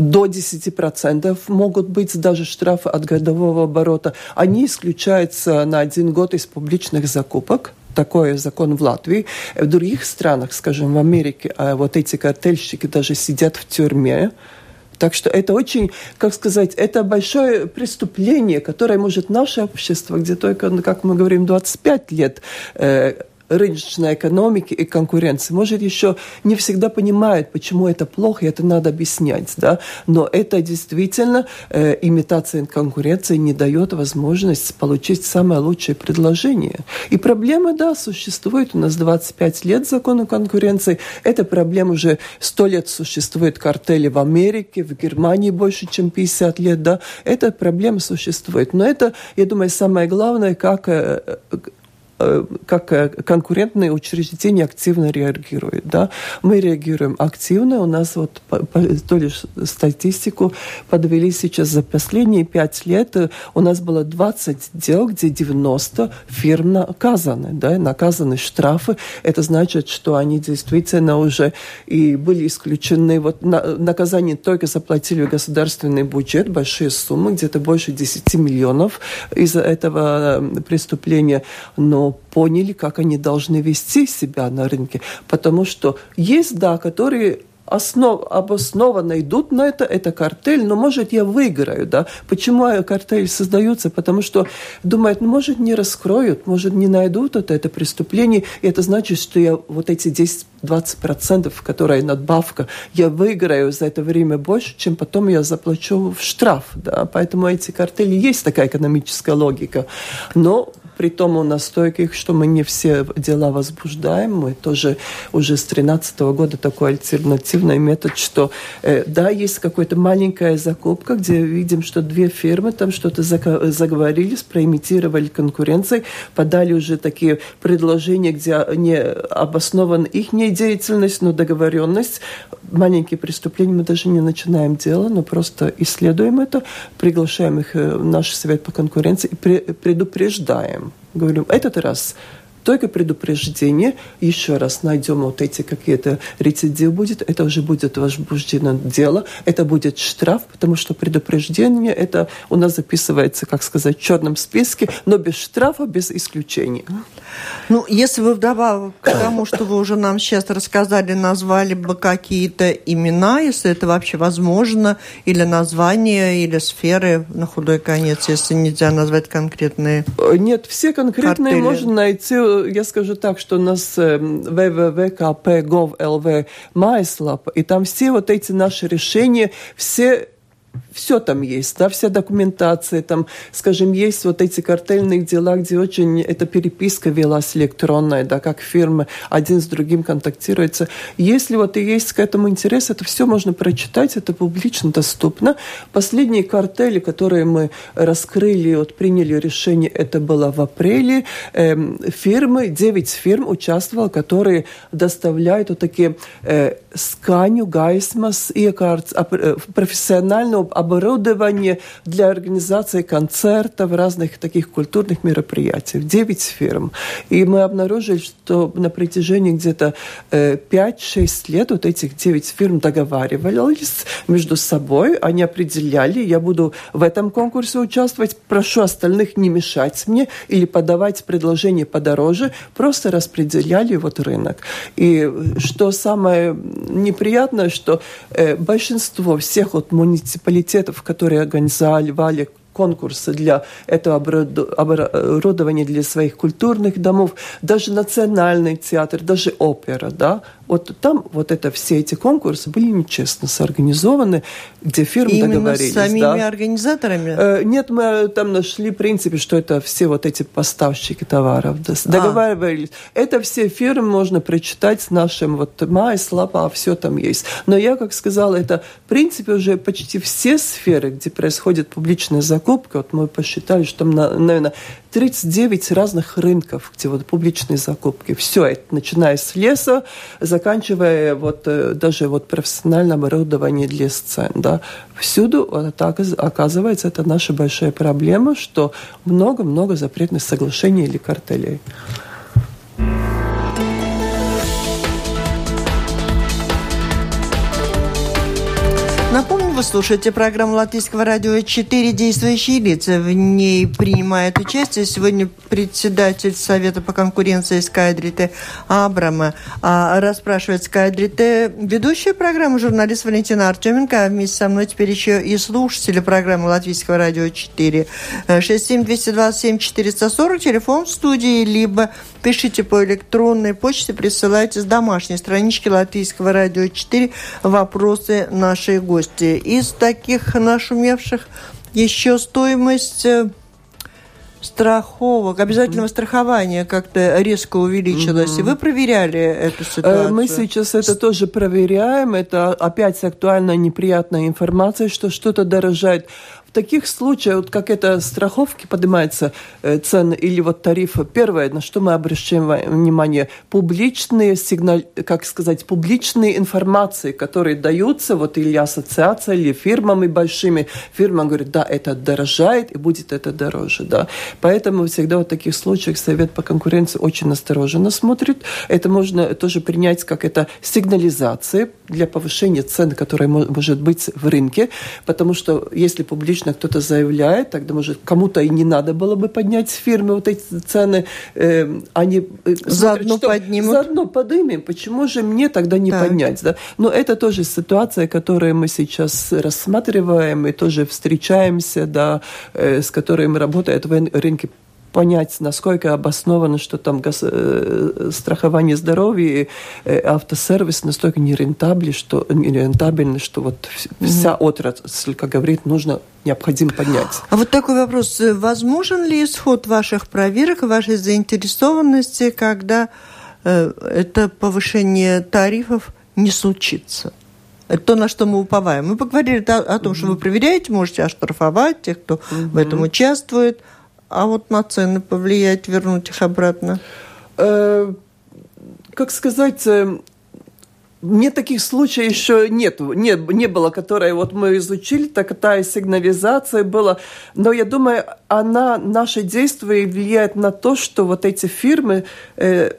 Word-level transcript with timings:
до 0.01 0.27
10% 0.27 1.39
могут 1.49 1.89
быть 1.89 2.19
даже 2.19 2.45
штрафы 2.45 2.89
от 2.89 3.05
годового 3.05 3.65
оборота. 3.65 4.15
Они 4.35 4.67
исключаются 4.67 5.65
на 5.65 5.81
один 5.81 6.13
год 6.13 6.35
из 6.35 6.47
публичных 6.47 7.07
закупок 7.07 7.73
такой 7.95 8.37
закон 8.39 8.77
в 8.77 8.83
Латвии. 8.83 9.27
В 9.57 9.67
других 9.67 10.05
странах, 10.05 10.53
скажем, 10.53 10.95
в 10.95 10.99
Америке, 10.99 11.53
а 11.57 11.75
вот 11.77 11.97
эти 11.97 12.17
картельщики 12.17 12.87
даже 12.87 13.15
сидят 13.15 13.57
в 13.57 13.67
тюрьме. 13.67 14.31
Так 14.99 15.15
что 15.15 15.31
это 15.31 15.55
очень, 15.55 15.91
как 16.19 16.35
сказать, 16.35 16.75
это 16.75 17.03
большое 17.03 17.67
преступление, 17.67 18.61
которое 18.61 18.99
может 18.99 19.31
наше 19.31 19.63
общество, 19.63 20.19
где 20.19 20.37
только, 20.37 20.71
как 20.83 21.05
мы 21.05 21.15
говорим, 21.15 21.47
25 21.47 22.13
лет 22.13 22.43
э, 22.75 23.15
рыночной 23.51 24.15
экономики 24.15 24.73
и 24.75 24.85
конкуренции. 24.85 25.53
Может, 25.53 25.83
еще 25.83 26.17
не 26.45 26.57
всегда 26.57 26.89
понимают, 26.89 27.53
почему 27.53 27.89
это 27.89 28.07
плохо, 28.07 28.47
и 28.47 28.49
это 28.49 28.65
надо 28.65 28.91
объяснять. 28.91 29.53
Да? 29.57 29.79
Но 30.07 30.29
это 30.31 30.63
действительно 30.63 31.47
э, 31.69 31.97
имитация 32.01 32.65
конкуренции 32.65 33.37
не 33.37 33.53
дает 33.53 33.93
возможность 33.93 34.75
получить 34.77 35.25
самое 35.25 35.61
лучшее 35.61 35.95
предложение. 35.95 36.81
И 37.11 37.17
проблема, 37.17 37.77
да, 37.77 37.95
существует. 37.95 38.71
У 38.75 38.79
нас 38.79 38.97
25 38.97 39.65
лет 39.65 39.89
закона 39.89 40.27
конкуренции. 40.27 40.99
Эта 41.25 41.45
проблема 41.45 41.93
уже 41.93 42.19
100 42.39 42.67
лет 42.67 42.89
существует 42.89 43.59
картели 43.59 44.09
в 44.09 44.19
Америке, 44.19 44.83
в 44.85 44.97
Германии 44.97 45.51
больше, 45.51 45.87
чем 45.91 46.11
50 46.11 46.59
лет. 46.59 46.83
Да? 46.83 47.01
Эта 47.25 47.51
проблема 47.53 48.01
существует. 48.01 48.73
Но 48.73 48.85
это, 48.85 49.13
я 49.37 49.47
думаю, 49.47 49.71
самое 49.71 50.07
главное, 50.07 50.55
как 50.55 50.89
э, 50.89 51.11
Э, 51.11 51.37
как 52.67 52.93
э, 52.93 53.09
конкурентные 53.09 53.93
учреждения 53.93 54.65
активно 54.65 55.11
реагируют. 55.11 55.87
Да? 55.87 56.11
Мы 56.43 56.61
реагируем 56.61 57.17
активно. 57.19 57.81
У 57.81 57.87
нас 57.87 58.17
вот 58.17 58.43
то 59.09 59.17
лишь 59.17 59.45
статистику 59.65 60.53
подвели 60.89 61.31
сейчас 61.31 61.69
за 61.69 61.83
последние 61.83 62.45
пять 62.45 62.85
лет. 62.87 63.17
У 63.55 63.61
нас 63.61 63.81
было 63.81 64.05
20 64.05 64.71
дел, 64.75 65.09
где 65.09 65.31
90 65.31 66.13
фирм 66.29 66.73
наказаны. 66.73 67.51
Да? 67.53 67.79
Наказаны 67.79 68.37
штрафы. 68.37 68.97
Это 69.23 69.43
значит, 69.43 69.89
что 69.89 70.17
они 70.17 70.39
действительно 70.39 71.19
уже 71.19 71.53
и 71.87 72.17
были 72.17 72.47
исключены. 72.47 73.21
Вот 73.21 73.43
на, 73.43 73.77
наказание 73.77 74.37
только 74.37 74.67
заплатили 74.67 75.23
в 75.23 75.31
государственный 75.31 76.03
бюджет 76.03 76.49
большие 76.49 76.91
суммы, 76.91 77.33
где-то 77.33 77.61
больше 77.61 77.93
10 77.93 78.35
миллионов 78.35 79.01
из-за 79.35 79.61
этого 79.61 80.41
э, 80.41 80.61
преступления. 80.61 81.43
Но 81.77 82.10
поняли, 82.13 82.73
как 82.73 82.99
они 82.99 83.19
должны 83.19 83.61
вести 83.61 84.07
себя 84.07 84.51
на 84.51 84.69
рынке. 84.69 85.01
Потому 85.29 85.65
что 85.65 85.99
есть, 86.17 86.59
да, 86.59 86.79
которые 86.79 87.41
основ, 87.71 88.23
обоснованно 88.31 89.21
идут 89.21 89.53
на 89.53 89.69
это, 89.69 89.85
это 89.85 90.13
картель, 90.13 90.67
но 90.67 90.77
может 90.77 91.13
я 91.13 91.25
выиграю, 91.25 91.87
да. 91.87 92.07
Почему 92.29 92.83
картель 92.83 93.29
создается? 93.29 93.91
Потому 93.91 94.23
что 94.23 94.47
думают, 94.83 95.21
ну, 95.21 95.29
может 95.29 95.59
не 95.59 95.75
раскроют, 95.75 96.47
может 96.47 96.75
не 96.75 96.89
найдут 96.89 97.37
вот 97.37 97.51
это 97.51 97.69
преступление, 97.69 98.45
и 98.63 98.69
это 98.69 98.83
значит, 98.83 99.19
что 99.19 99.39
я 99.39 99.59
вот 99.69 99.89
эти 99.89 100.09
10-20%, 100.09 101.53
которые 101.63 102.03
надбавка, 102.03 102.67
я 102.93 103.09
выиграю 103.09 103.73
за 103.73 103.87
это 103.87 104.03
время 104.03 104.37
больше, 104.37 104.75
чем 104.77 104.97
потом 104.97 105.29
я 105.29 105.43
заплачу 105.43 106.15
в 106.19 106.23
штраф, 106.23 106.65
да. 106.75 107.05
Поэтому 107.05 107.47
эти 107.47 107.71
картели 107.71 108.15
есть 108.15 108.45
такая 108.45 108.67
экономическая 108.67 109.35
логика. 109.35 109.87
Но 110.35 110.73
при 111.01 111.09
том 111.09 111.39
у 111.39 111.43
нас 111.43 111.65
стойких, 111.65 112.13
что 112.13 112.35
мы 112.35 112.47
не 112.47 112.63
все 112.63 113.07
дела 113.17 113.53
возбуждаем. 113.53 114.35
Мы 114.35 114.53
тоже 114.53 114.99
уже 115.33 115.57
с 115.57 115.63
2013 115.63 116.21
года 116.21 116.59
такой 116.59 116.91
альтернативный 116.91 117.79
метод, 117.79 118.19
что 118.19 118.51
э, 118.83 119.05
да, 119.07 119.31
есть 119.31 119.61
какая-то 119.61 119.97
маленькая 119.97 120.59
закупка, 120.59 121.15
где 121.15 121.41
видим, 121.41 121.83
что 121.83 122.03
две 122.03 122.29
фирмы 122.29 122.73
там 122.73 122.93
что-то 122.93 123.23
заговорились, 123.23 124.43
проимитировали 124.43 125.29
конкуренцию, 125.29 126.05
подали 126.35 126.75
уже 126.75 126.99
такие 126.99 127.39
предложения, 127.63 128.33
где 128.33 128.63
не 128.77 129.01
обоснована 129.01 130.05
их 130.05 130.33
деятельность, 130.33 131.23
но 131.23 131.33
договоренность. 131.33 132.21
Маленькие 132.71 133.17
преступления 133.17 133.73
мы 133.73 133.85
даже 133.85 134.11
не 134.11 134.21
начинаем 134.21 134.77
дело, 134.77 135.09
но 135.09 135.23
просто 135.23 135.73
исследуем 135.79 136.41
это, 136.41 136.63
приглашаем 136.99 137.59
их 137.59 137.75
э, 137.75 137.97
в 137.97 138.05
наш 138.05 138.35
совет 138.35 138.63
по 138.63 138.71
конкуренции 138.71 139.31
и 139.31 139.35
предупреждаем 139.73 140.90
говорим, 141.15 141.47
этот 141.49 141.77
раз 141.77 142.17
только 142.71 142.87
предупреждение, 142.87 143.97
еще 144.21 144.57
раз 144.57 144.85
найдем 144.85 145.23
вот 145.23 145.43
эти 145.43 145.63
какие-то 145.63 146.21
рецидивы 146.39 146.93
будет, 146.93 147.21
это 147.29 147.43
уже 147.43 147.63
будет 147.63 147.97
возбуждено 147.97 148.79
дело, 148.85 149.25
это 149.45 149.65
будет 149.65 149.99
штраф, 149.99 150.43
потому 150.45 150.77
что 150.77 150.95
предупреждение 150.95 151.93
это 151.93 152.29
у 152.49 152.55
нас 152.55 152.77
записывается, 152.77 153.45
как 153.47 153.65
сказать, 153.65 153.99
в 153.99 154.01
черном 154.01 154.37
списке, 154.37 154.89
но 155.05 155.19
без 155.19 155.35
штрафа, 155.35 155.87
без 155.87 156.13
исключения. 156.13 156.85
Ну, 157.69 157.85
если 157.89 158.21
вы 158.21 158.35
вдобавок 158.35 158.95
к 159.01 159.11
тому, 159.11 159.45
что 159.47 159.65
вы 159.65 159.77
уже 159.77 159.97
нам 159.97 160.21
сейчас 160.21 160.49
рассказали, 160.49 161.15
назвали 161.15 161.75
бы 161.75 161.97
какие-то 161.97 162.71
имена, 162.71 163.41
если 163.41 163.73
это 163.73 163.89
вообще 163.89 164.17
возможно, 164.17 164.97
или 165.25 165.43
названия, 165.43 166.45
или 166.45 166.59
сферы 166.59 167.27
на 167.35 167.47
худой 167.47 167.81
конец, 167.81 168.29
если 168.29 168.55
нельзя 168.55 168.93
назвать 168.93 169.29
конкретные 169.29 170.05
Нет, 170.39 170.67
все 170.67 170.93
конкретные 170.93 171.55
картели. 171.55 171.61
можно 171.61 171.93
найти 171.93 172.37
я 172.67 172.85
скажу 172.85 173.17
так, 173.17 173.39
что 173.39 173.57
у 173.57 173.61
нас 173.61 173.99
www.kp.gov.lv 173.99 176.47
mājaslapa, 176.75 177.53
и 177.55 177.63
там 177.63 177.85
все 177.85 178.13
вот 178.13 178.31
эти 178.31 178.53
наши 178.53 178.87
решения, 178.87 179.51
все 179.77 180.30
все 180.93 181.21
там 181.21 181.43
есть, 181.43 181.77
да, 181.79 181.89
вся 181.89 182.09
документация, 182.09 183.03
там, 183.03 183.27
скажем, 183.53 183.93
есть 183.93 184.25
вот 184.25 184.43
эти 184.43 184.61
картельные 184.61 185.23
дела, 185.23 185.57
где 185.57 185.79
очень 185.79 186.21
эта 186.21 186.47
переписка 186.47 187.11
велась 187.11 187.57
электронная, 187.57 188.25
да, 188.25 188.41
как 188.41 188.61
фирмы 188.61 189.07
один 189.29 189.61
с 189.61 189.67
другим 189.67 190.03
контактируются. 190.03 190.89
Если 191.17 191.57
вот 191.57 191.77
и 191.77 191.85
есть 191.85 192.13
к 192.13 192.19
этому 192.19 192.49
интерес, 192.49 192.91
это 192.91 193.05
все 193.05 193.27
можно 193.27 193.53
прочитать, 193.53 194.17
это 194.17 194.33
публично 194.33 194.91
доступно. 194.91 195.57
Последние 195.93 196.43
картели, 196.43 196.99
которые 196.99 197.45
мы 197.45 197.71
раскрыли, 197.95 198.75
вот 198.75 198.95
приняли 198.95 199.35
решение, 199.35 199.91
это 199.91 200.21
было 200.21 200.51
в 200.51 200.61
апреле. 200.61 201.25
Эм, 201.53 201.99
фирмы, 202.09 202.69
9 202.69 203.11
фирм 203.11 203.49
участвовало, 203.49 204.09
которые 204.09 204.65
доставляют 204.93 205.71
вот 205.71 205.79
такие 205.79 206.17
э, 206.43 206.75
сканю, 206.95 207.67
гайсмас, 207.67 208.51
iekārts, 208.55 209.15
э, 209.15 209.57
оборудование 210.73 211.79
для 212.05 212.29
организации 212.29 213.03
концертов, 213.03 213.93
разных 213.93 214.39
таких 214.39 214.71
культурных 214.71 215.25
мероприятий. 215.25 216.01
Девять 216.01 216.43
фирм. 216.43 216.93
И 217.29 217.45
мы 217.45 217.63
обнаружили, 217.63 218.19
что 218.19 218.73
на 218.75 218.91
протяжении 218.91 219.53
где-то 219.53 219.95
5-6 220.31 220.61
э, 220.71 221.53
лет 221.53 221.71
вот 221.71 221.87
этих 221.87 222.17
девять 222.17 222.55
фирм 222.57 222.79
договаривались 222.79 224.05
между 224.29 224.57
собой, 224.57 225.17
они 225.17 225.43
определяли, 225.43 226.21
я 226.21 226.41
буду 226.41 226.73
в 226.93 227.03
этом 227.03 227.31
конкурсе 227.31 227.79
участвовать, 227.79 228.37
прошу 228.49 228.83
остальных 228.83 229.37
не 229.37 229.49
мешать 229.49 230.05
мне 230.07 230.29
или 230.49 230.65
подавать 230.65 231.25
предложение 231.25 231.87
подороже, 231.87 232.53
просто 232.75 233.11
распределяли 233.11 233.97
вот 233.97 234.21
рынок. 234.21 234.59
И 234.97 235.31
что 235.59 235.91
самое 235.93 236.57
неприятное, 236.89 237.69
что 237.69 238.01
э, 238.31 238.57
большинство 238.57 239.37
всех 239.37 239.75
вот 239.75 239.93
муниципалитетов, 239.93 240.50
которые 241.03 241.41
организовали 241.41 242.49
конкурсы 242.73 243.33
для 243.33 243.63
этого 243.87 244.17
оборудования 244.17 245.85
для 245.85 246.03
своих 246.03 246.37
культурных 246.37 247.01
домов, 247.01 247.35
даже 247.63 247.93
национальный 247.93 248.77
театр, 248.77 249.21
даже 249.23 249.55
опера, 249.59 250.11
да, 250.11 250.43
вот 250.71 250.97
там 251.01 251.25
вот 251.33 251.51
это 251.51 251.73
все 251.73 251.99
эти 251.99 252.15
конкурсы 252.15 252.71
были 252.71 252.87
нечестно 252.87 253.49
сорганизованы, 253.49 254.45
где 254.83 255.03
фирмы 255.03 255.33
Именно 255.33 255.55
договорились. 255.55 255.91
с 255.91 255.95
самими 255.95 256.21
да. 256.21 256.47
организаторами? 256.47 257.37
Э, 257.37 257.63
нет, 257.65 257.91
мы 257.91 258.29
там 258.29 258.53
нашли 258.53 258.91
в 258.91 258.95
принципе, 258.95 259.37
что 259.37 259.57
это 259.57 259.81
все 259.81 260.07
вот 260.07 260.27
эти 260.27 260.45
поставщики 260.45 261.25
товаров 261.25 261.83
да, 261.83 261.95
а. 262.05 262.09
договаривались. 262.09 262.91
Это 263.15 263.41
все 263.41 263.69
фирмы 263.69 264.09
можно 264.09 264.41
прочитать 264.41 265.03
с 265.03 265.11
нашим 265.11 265.57
вот 265.57 265.81
Майс, 265.81 266.31
Лапа, 266.31 266.71
все 266.71 266.95
там 266.95 267.17
есть. 267.17 267.47
Но 267.67 267.77
я, 267.77 267.97
как 267.97 268.13
сказала, 268.13 268.55
это 268.55 268.85
в 269.07 269.09
принципе 269.09 269.55
уже 269.55 269.77
почти 269.77 270.21
все 270.21 270.57
сферы, 270.57 271.11
где 271.11 271.31
происходит 271.31 271.89
публичная 271.89 272.43
закупка, 272.43 272.99
вот 272.99 273.13
мы 273.13 273.27
посчитали, 273.27 273.83
что 273.83 274.05
там, 274.05 274.11
наверное, 274.11 274.73
39 275.11 275.91
разных 275.93 276.39
рынков, 276.39 276.93
где 276.97 277.09
вот 277.09 277.27
публичные 277.27 277.77
закупки. 277.77 278.35
Все 278.35 278.65
это, 278.67 278.95
начиная 278.95 279.37
с 279.37 279.57
леса, 279.57 280.05
заканчивая 280.61 281.35
вот 281.35 281.63
э, 281.67 281.95
даже 281.95 282.29
вот 282.29 282.47
профессиональным 282.47 283.21
оборудованием 283.21 283.89
для 283.89 284.09
сцен. 284.09 284.51
Да. 284.55 284.81
Всюду 285.19 285.93
так 285.97 286.21
оказывается, 286.37 287.09
это 287.09 287.29
наша 287.29 287.53
большая 287.53 287.93
проблема, 287.93 288.55
что 288.55 288.93
много-много 289.25 289.97
запретных 289.97 290.43
соглашений 290.43 291.05
или 291.05 291.19
картелей. 291.19 291.81
Вы 299.81 299.85
слушаете 299.85 300.31
программу 300.31 300.75
Латвийского 300.75 301.25
радио 301.25 301.59
«Четыре 301.63 302.13
действующие 302.13 302.81
лица». 302.81 303.19
В 303.19 303.33
ней 303.33 303.87
принимает 303.87 304.59
участие 304.59 305.07
сегодня 305.07 305.49
председатель 305.71 306.55
Совета 306.55 307.01
по 307.01 307.15
конкуренции 307.15 307.81
Скайдрите 307.81 308.51
Абрама. 308.89 309.55
А 309.81 310.21
расспрашивает 310.21 310.85
Скайдрите 310.85 311.73
ведущая 311.79 312.35
программы 312.35 312.79
журналист 312.79 313.25
Валентина 313.25 313.71
Артеменко, 313.71 314.27
а 314.27 314.29
вместе 314.29 314.59
со 314.59 314.69
мной 314.69 314.85
теперь 314.85 315.09
еще 315.09 315.43
и 315.43 315.57
слушатели 315.57 316.21
программы 316.21 316.69
Латвийского 316.69 317.17
радио 317.17 317.49
4. 317.49 318.07
67227-440, 318.49 320.59
телефон 320.59 321.07
в 321.07 321.11
студии, 321.11 321.65
либо 321.65 322.11
пишите 322.43 322.85
по 322.85 323.03
электронной 323.03 323.73
почте, 323.73 324.13
присылайте 324.13 324.83
с 324.83 324.85
домашней 324.85 325.39
странички 325.39 325.89
Латвийского 325.89 326.53
радио 326.53 326.89
4 326.89 327.31
вопросы 327.63 328.47
нашей 328.51 329.01
гости. 329.01 329.70
Из 329.71 329.93
таких 329.93 330.57
нашумевших 330.57 331.47
еще 331.95 332.41
стоимость 332.41 333.25
э, 333.25 333.51
страховок, 334.61 335.61
обязательного 335.61 336.09
страхования 336.09 336.85
как-то 336.85 337.41
резко 337.41 337.77
увеличилось. 337.77 338.59
Mm-hmm. 338.59 338.63
Вы 338.65 338.75
проверяли 338.75 339.39
эту 339.39 339.85
э, 339.85 339.87
ситуацию? 339.87 340.35
Мы 340.35 340.49
сейчас 340.49 340.97
это 340.97 341.15
тоже 341.15 341.47
проверяем. 341.47 342.35
Это 342.35 342.75
опять 342.75 343.23
актуальная 343.23 343.77
неприятная 343.77 344.49
информация, 344.49 345.09
что 345.09 345.31
что-то 345.31 345.65
дорожает. 345.65 346.27
В 346.71 346.73
таких 346.73 347.09
случаях, 347.09 347.57
вот 347.57 347.71
как 347.71 347.91
это 347.91 348.21
страховки 348.21 348.87
поднимаются 348.87 349.53
э, 349.83 349.99
цены 349.99 350.35
или 350.35 350.61
вот 350.61 350.83
тарифы, 350.83 351.25
первое, 351.25 351.69
на 351.69 351.81
что 351.81 352.01
мы 352.01 352.13
обращаем 352.13 352.69
внимание, 352.69 353.49
публичные 353.71 354.55
сигнал, 354.55 355.03
как 355.27 355.45
сказать, 355.45 355.85
публичные 355.85 356.57
информации, 356.57 357.33
которые 357.33 357.75
даются 357.75 358.37
вот 358.37 358.57
или 358.57 358.77
ассоциация, 358.77 359.57
или 359.57 359.73
фирмами 359.73 360.29
большими. 360.29 360.87
Фирма 361.13 361.45
говорит, 361.45 361.73
да, 361.73 361.83
это 361.83 362.15
дорожает 362.15 362.93
и 362.93 362.99
будет 362.99 363.33
это 363.33 363.51
дороже, 363.51 364.05
да. 364.05 364.29
Поэтому 364.61 365.07
всегда 365.07 365.39
в 365.39 365.45
таких 365.45 365.75
случаях 365.75 366.19
Совет 366.19 366.53
по 366.53 366.63
конкуренции 366.63 367.19
очень 367.19 367.49
настороженно 367.49 368.11
смотрит. 368.11 368.63
Это 368.87 369.09
можно 369.09 369.57
тоже 369.57 369.81
принять 369.81 370.23
как 370.23 370.45
это 370.45 370.69
сигнализация 370.83 371.91
для 372.09 372.29
повышения 372.29 372.83
цен, 372.83 373.11
которая 373.11 373.49
может 373.49 374.01
быть 374.01 374.31
в 374.37 374.47
рынке, 374.47 374.89
потому 375.27 375.53
что 375.53 375.89
если 375.91 376.23
публично 376.23 376.60
публично 376.61 376.75
кто-то 376.75 377.01
заявляет, 377.01 377.71
тогда, 377.71 377.95
может, 377.95 378.19
кому-то 378.25 378.61
и 378.61 378.69
не 378.69 378.85
надо 378.85 379.15
было 379.15 379.35
бы 379.35 379.49
поднять 379.49 379.89
с 379.89 379.95
фирмы 379.95 380.35
вот 380.35 380.49
эти 380.49 380.61
цены. 380.87 381.25
Э, 381.55 382.01
они 382.13 382.49
э, 382.65 382.75
заодно 382.87 383.39
смотрят, 383.39 383.63
поднимут. 383.63 383.91
Заодно 383.93 384.27
поднимем. 384.27 384.83
Почему 384.83 385.29
же 385.29 385.43
мне 385.43 385.69
тогда 385.69 385.99
не 385.99 386.11
так. 386.11 386.29
поднять? 386.29 386.63
Да? 386.63 386.75
Но 386.99 387.09
это 387.09 387.37
тоже 387.37 387.65
ситуация, 387.65 388.27
которую 388.27 388.75
мы 388.75 388.89
сейчас 388.89 389.53
рассматриваем 389.53 390.67
и 390.67 390.73
тоже 390.73 391.05
встречаемся, 391.05 392.07
да, 392.07 392.41
э, 392.75 393.01
с 393.01 393.11
которой 393.11 393.49
мы 393.49 393.59
работаем 393.59 394.01
в 394.01 394.41
рынке 394.41 394.69
понять, 395.13 395.57
насколько 395.61 396.15
обосновано, 396.15 396.79
что 396.79 396.99
там 396.99 397.21
гос... 397.21 397.41
Э, 397.43 398.31
страхование 398.33 398.97
здоровья 398.97 399.63
и 399.63 399.69
э, 400.05 400.21
автосервис 400.21 401.05
настолько 401.05 401.41
нерентабельны, 401.41 402.13
что, 402.13 402.47
нерентабельны, 402.49 403.39
что 403.39 403.63
вот 403.63 403.89
вся 404.21 404.55
отрасль, 404.55 405.35
как 405.35 405.51
говорит, 405.51 405.87
нужно 405.87 406.21
необходимо 406.45 406.93
поднять. 406.93 407.43
А 407.51 407.57
вот 407.57 407.71
такой 407.71 407.97
вопрос. 407.97 408.41
Возможен 408.41 409.25
ли 409.25 409.45
исход 409.45 409.87
ваших 409.87 410.27
проверок, 410.27 410.83
вашей 410.83 411.17
заинтересованности, 411.17 412.51
когда 412.51 413.09
э, 413.65 413.93
это 414.01 414.49
повышение 414.49 415.41
тарифов 415.41 416.09
не 416.37 416.51
случится? 416.51 417.33
Это 417.89 418.03
то, 418.03 418.15
на 418.15 418.29
что 418.29 418.47
мы 418.47 418.61
уповаем. 418.61 419.09
Мы 419.09 419.17
поговорили 419.17 419.65
о, 419.69 419.79
о 419.79 419.99
том, 419.99 420.13
mm-hmm. 420.13 420.17
что 420.17 420.27
вы 420.29 420.37
проверяете, 420.37 420.93
можете 420.93 421.25
оштрафовать 421.25 422.03
тех, 422.03 422.23
кто 422.23 422.37
mm-hmm. 422.37 422.69
в 422.69 422.77
этом 422.77 423.03
участвует– 423.03 423.81
а 424.31 424.47
вот 424.47 424.71
на 424.71 424.83
цены 424.85 425.21
повлиять, 425.21 425.89
вернуть 425.89 426.29
их 426.29 426.41
обратно? 426.41 427.01
Э, 427.57 428.13
как 429.13 429.33
сказать, 429.33 429.85
э, 429.89 430.19
мне 431.23 431.51
таких 431.51 431.83
случаев 431.83 432.31
еще 432.31 432.69
нет, 432.71 433.01
не, 433.01 433.37
не 433.53 433.67
было, 433.67 433.91
которые 433.91 434.33
вот 434.33 434.53
мы 434.53 434.77
изучили, 434.79 435.27
такая 435.29 435.83
сигнализация 435.83 436.83
была. 436.83 437.19
Но 437.55 437.73
я 437.73 437.85
думаю, 437.85 438.25
она, 438.49 438.97
наши 438.97 439.43
действия 439.43 440.07
влияет 440.07 440.57
на 440.57 440.71
то, 440.71 440.97
что 440.97 441.27
вот 441.27 441.45
эти 441.45 441.67
фирмы 441.67 442.25
э, 442.57 442.93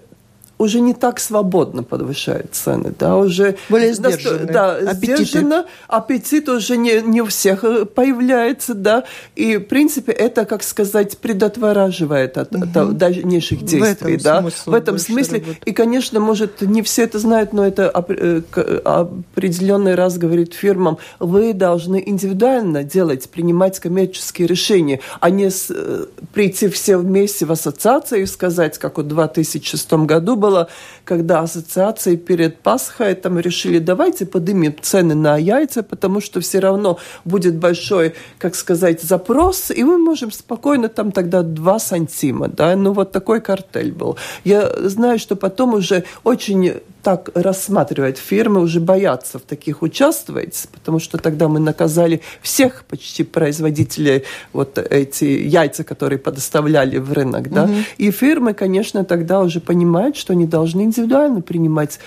уже 0.61 0.79
не 0.79 0.93
так 0.93 1.19
свободно 1.19 1.83
повышают 1.83 2.53
цены, 2.53 2.93
да, 2.97 3.17
уже 3.17 3.55
более 3.69 3.93
сдержанно, 3.93 4.45
да, 4.45 4.75
аппетиты. 4.75 5.25
сдержанно, 5.25 5.65
аппетит 5.87 6.49
уже 6.49 6.77
не, 6.77 7.01
не 7.01 7.21
у 7.21 7.25
всех 7.25 7.63
э, 7.63 7.85
появляется, 7.85 8.73
да, 8.75 9.03
и 9.35 9.57
в 9.57 9.61
принципе 9.61 10.11
это, 10.11 10.45
как 10.45 10.63
сказать, 10.63 11.17
предотвораживает 11.17 12.37
от, 12.37 12.55
угу. 12.55 12.63
от 12.63 12.97
дальнейших 12.97 13.63
действий, 13.63 14.17
в 14.17 14.23
да, 14.23 14.41
в 14.65 14.73
этом 14.73 14.99
смысле, 14.99 15.43
и, 15.65 15.71
конечно, 15.71 16.19
может, 16.19 16.61
не 16.61 16.83
все 16.83 17.03
это 17.03 17.17
знают, 17.17 17.53
но 17.53 17.65
это 17.65 17.91
э, 18.09 18.41
определенный 18.85 19.95
раз 19.95 20.17
говорит 20.17 20.53
фирмам, 20.53 20.99
вы 21.19 21.53
должны 21.53 22.03
индивидуально 22.05 22.83
делать, 22.83 23.29
принимать 23.29 23.79
коммерческие 23.79 24.47
решения, 24.47 24.99
а 25.19 25.31
не 25.31 25.49
с, 25.49 25.67
э, 25.69 26.05
прийти 26.33 26.67
все 26.67 26.97
вместе 26.97 27.45
в 27.45 27.51
ассоциацию 27.51 28.21
и 28.21 28.25
сказать, 28.27 28.77
как 28.77 28.97
вот 28.97 29.07
в 29.07 29.09
2006 29.09 29.93
году 30.05 30.35
было, 30.35 30.50
было, 30.51 30.67
когда 31.05 31.39
ассоциации 31.39 32.17
перед 32.17 32.59
Пасхой 32.59 33.15
там 33.15 33.39
решили, 33.39 33.79
давайте 33.79 34.25
поднимем 34.25 34.75
цены 34.81 35.15
на 35.15 35.37
яйца, 35.37 35.81
потому 35.83 36.21
что 36.21 36.39
все 36.39 36.59
равно 36.59 36.97
будет 37.25 37.55
большой, 37.55 38.13
как 38.37 38.55
сказать, 38.55 39.01
запрос, 39.01 39.71
и 39.71 39.83
мы 39.83 39.97
можем 39.97 40.31
спокойно 40.31 40.89
там 40.89 41.11
тогда 41.11 41.41
2 41.41 41.79
сантима, 41.79 42.47
да, 42.47 42.75
ну 42.75 42.91
вот 42.91 43.11
такой 43.11 43.41
картель 43.41 43.91
был. 43.91 44.17
Я 44.43 44.69
знаю, 44.89 45.19
что 45.19 45.35
потом 45.35 45.73
уже 45.73 46.03
очень 46.23 46.73
так 47.03 47.29
рассматривать. 47.33 48.17
Фирмы 48.17 48.61
уже 48.61 48.79
боятся 48.79 49.39
в 49.39 49.41
таких 49.41 49.81
участвовать, 49.81 50.67
потому 50.71 50.99
что 50.99 51.17
тогда 51.17 51.47
мы 51.47 51.59
наказали 51.59 52.21
всех 52.41 52.83
почти 52.85 53.23
производителей 53.23 54.23
вот 54.53 54.77
эти 54.77 55.25
яйца, 55.25 55.83
которые 55.83 56.19
подоставляли 56.19 56.97
в 56.97 57.11
рынок, 57.13 57.51
да. 57.51 57.63
Угу. 57.63 57.73
И 57.97 58.11
фирмы, 58.11 58.53
конечно, 58.53 59.03
тогда 59.03 59.41
уже 59.41 59.59
понимают, 59.59 60.15
что 60.15 60.33
они 60.33 60.45
должны 60.45 60.81
индивидуально 60.81 61.41
принимать 61.41 61.99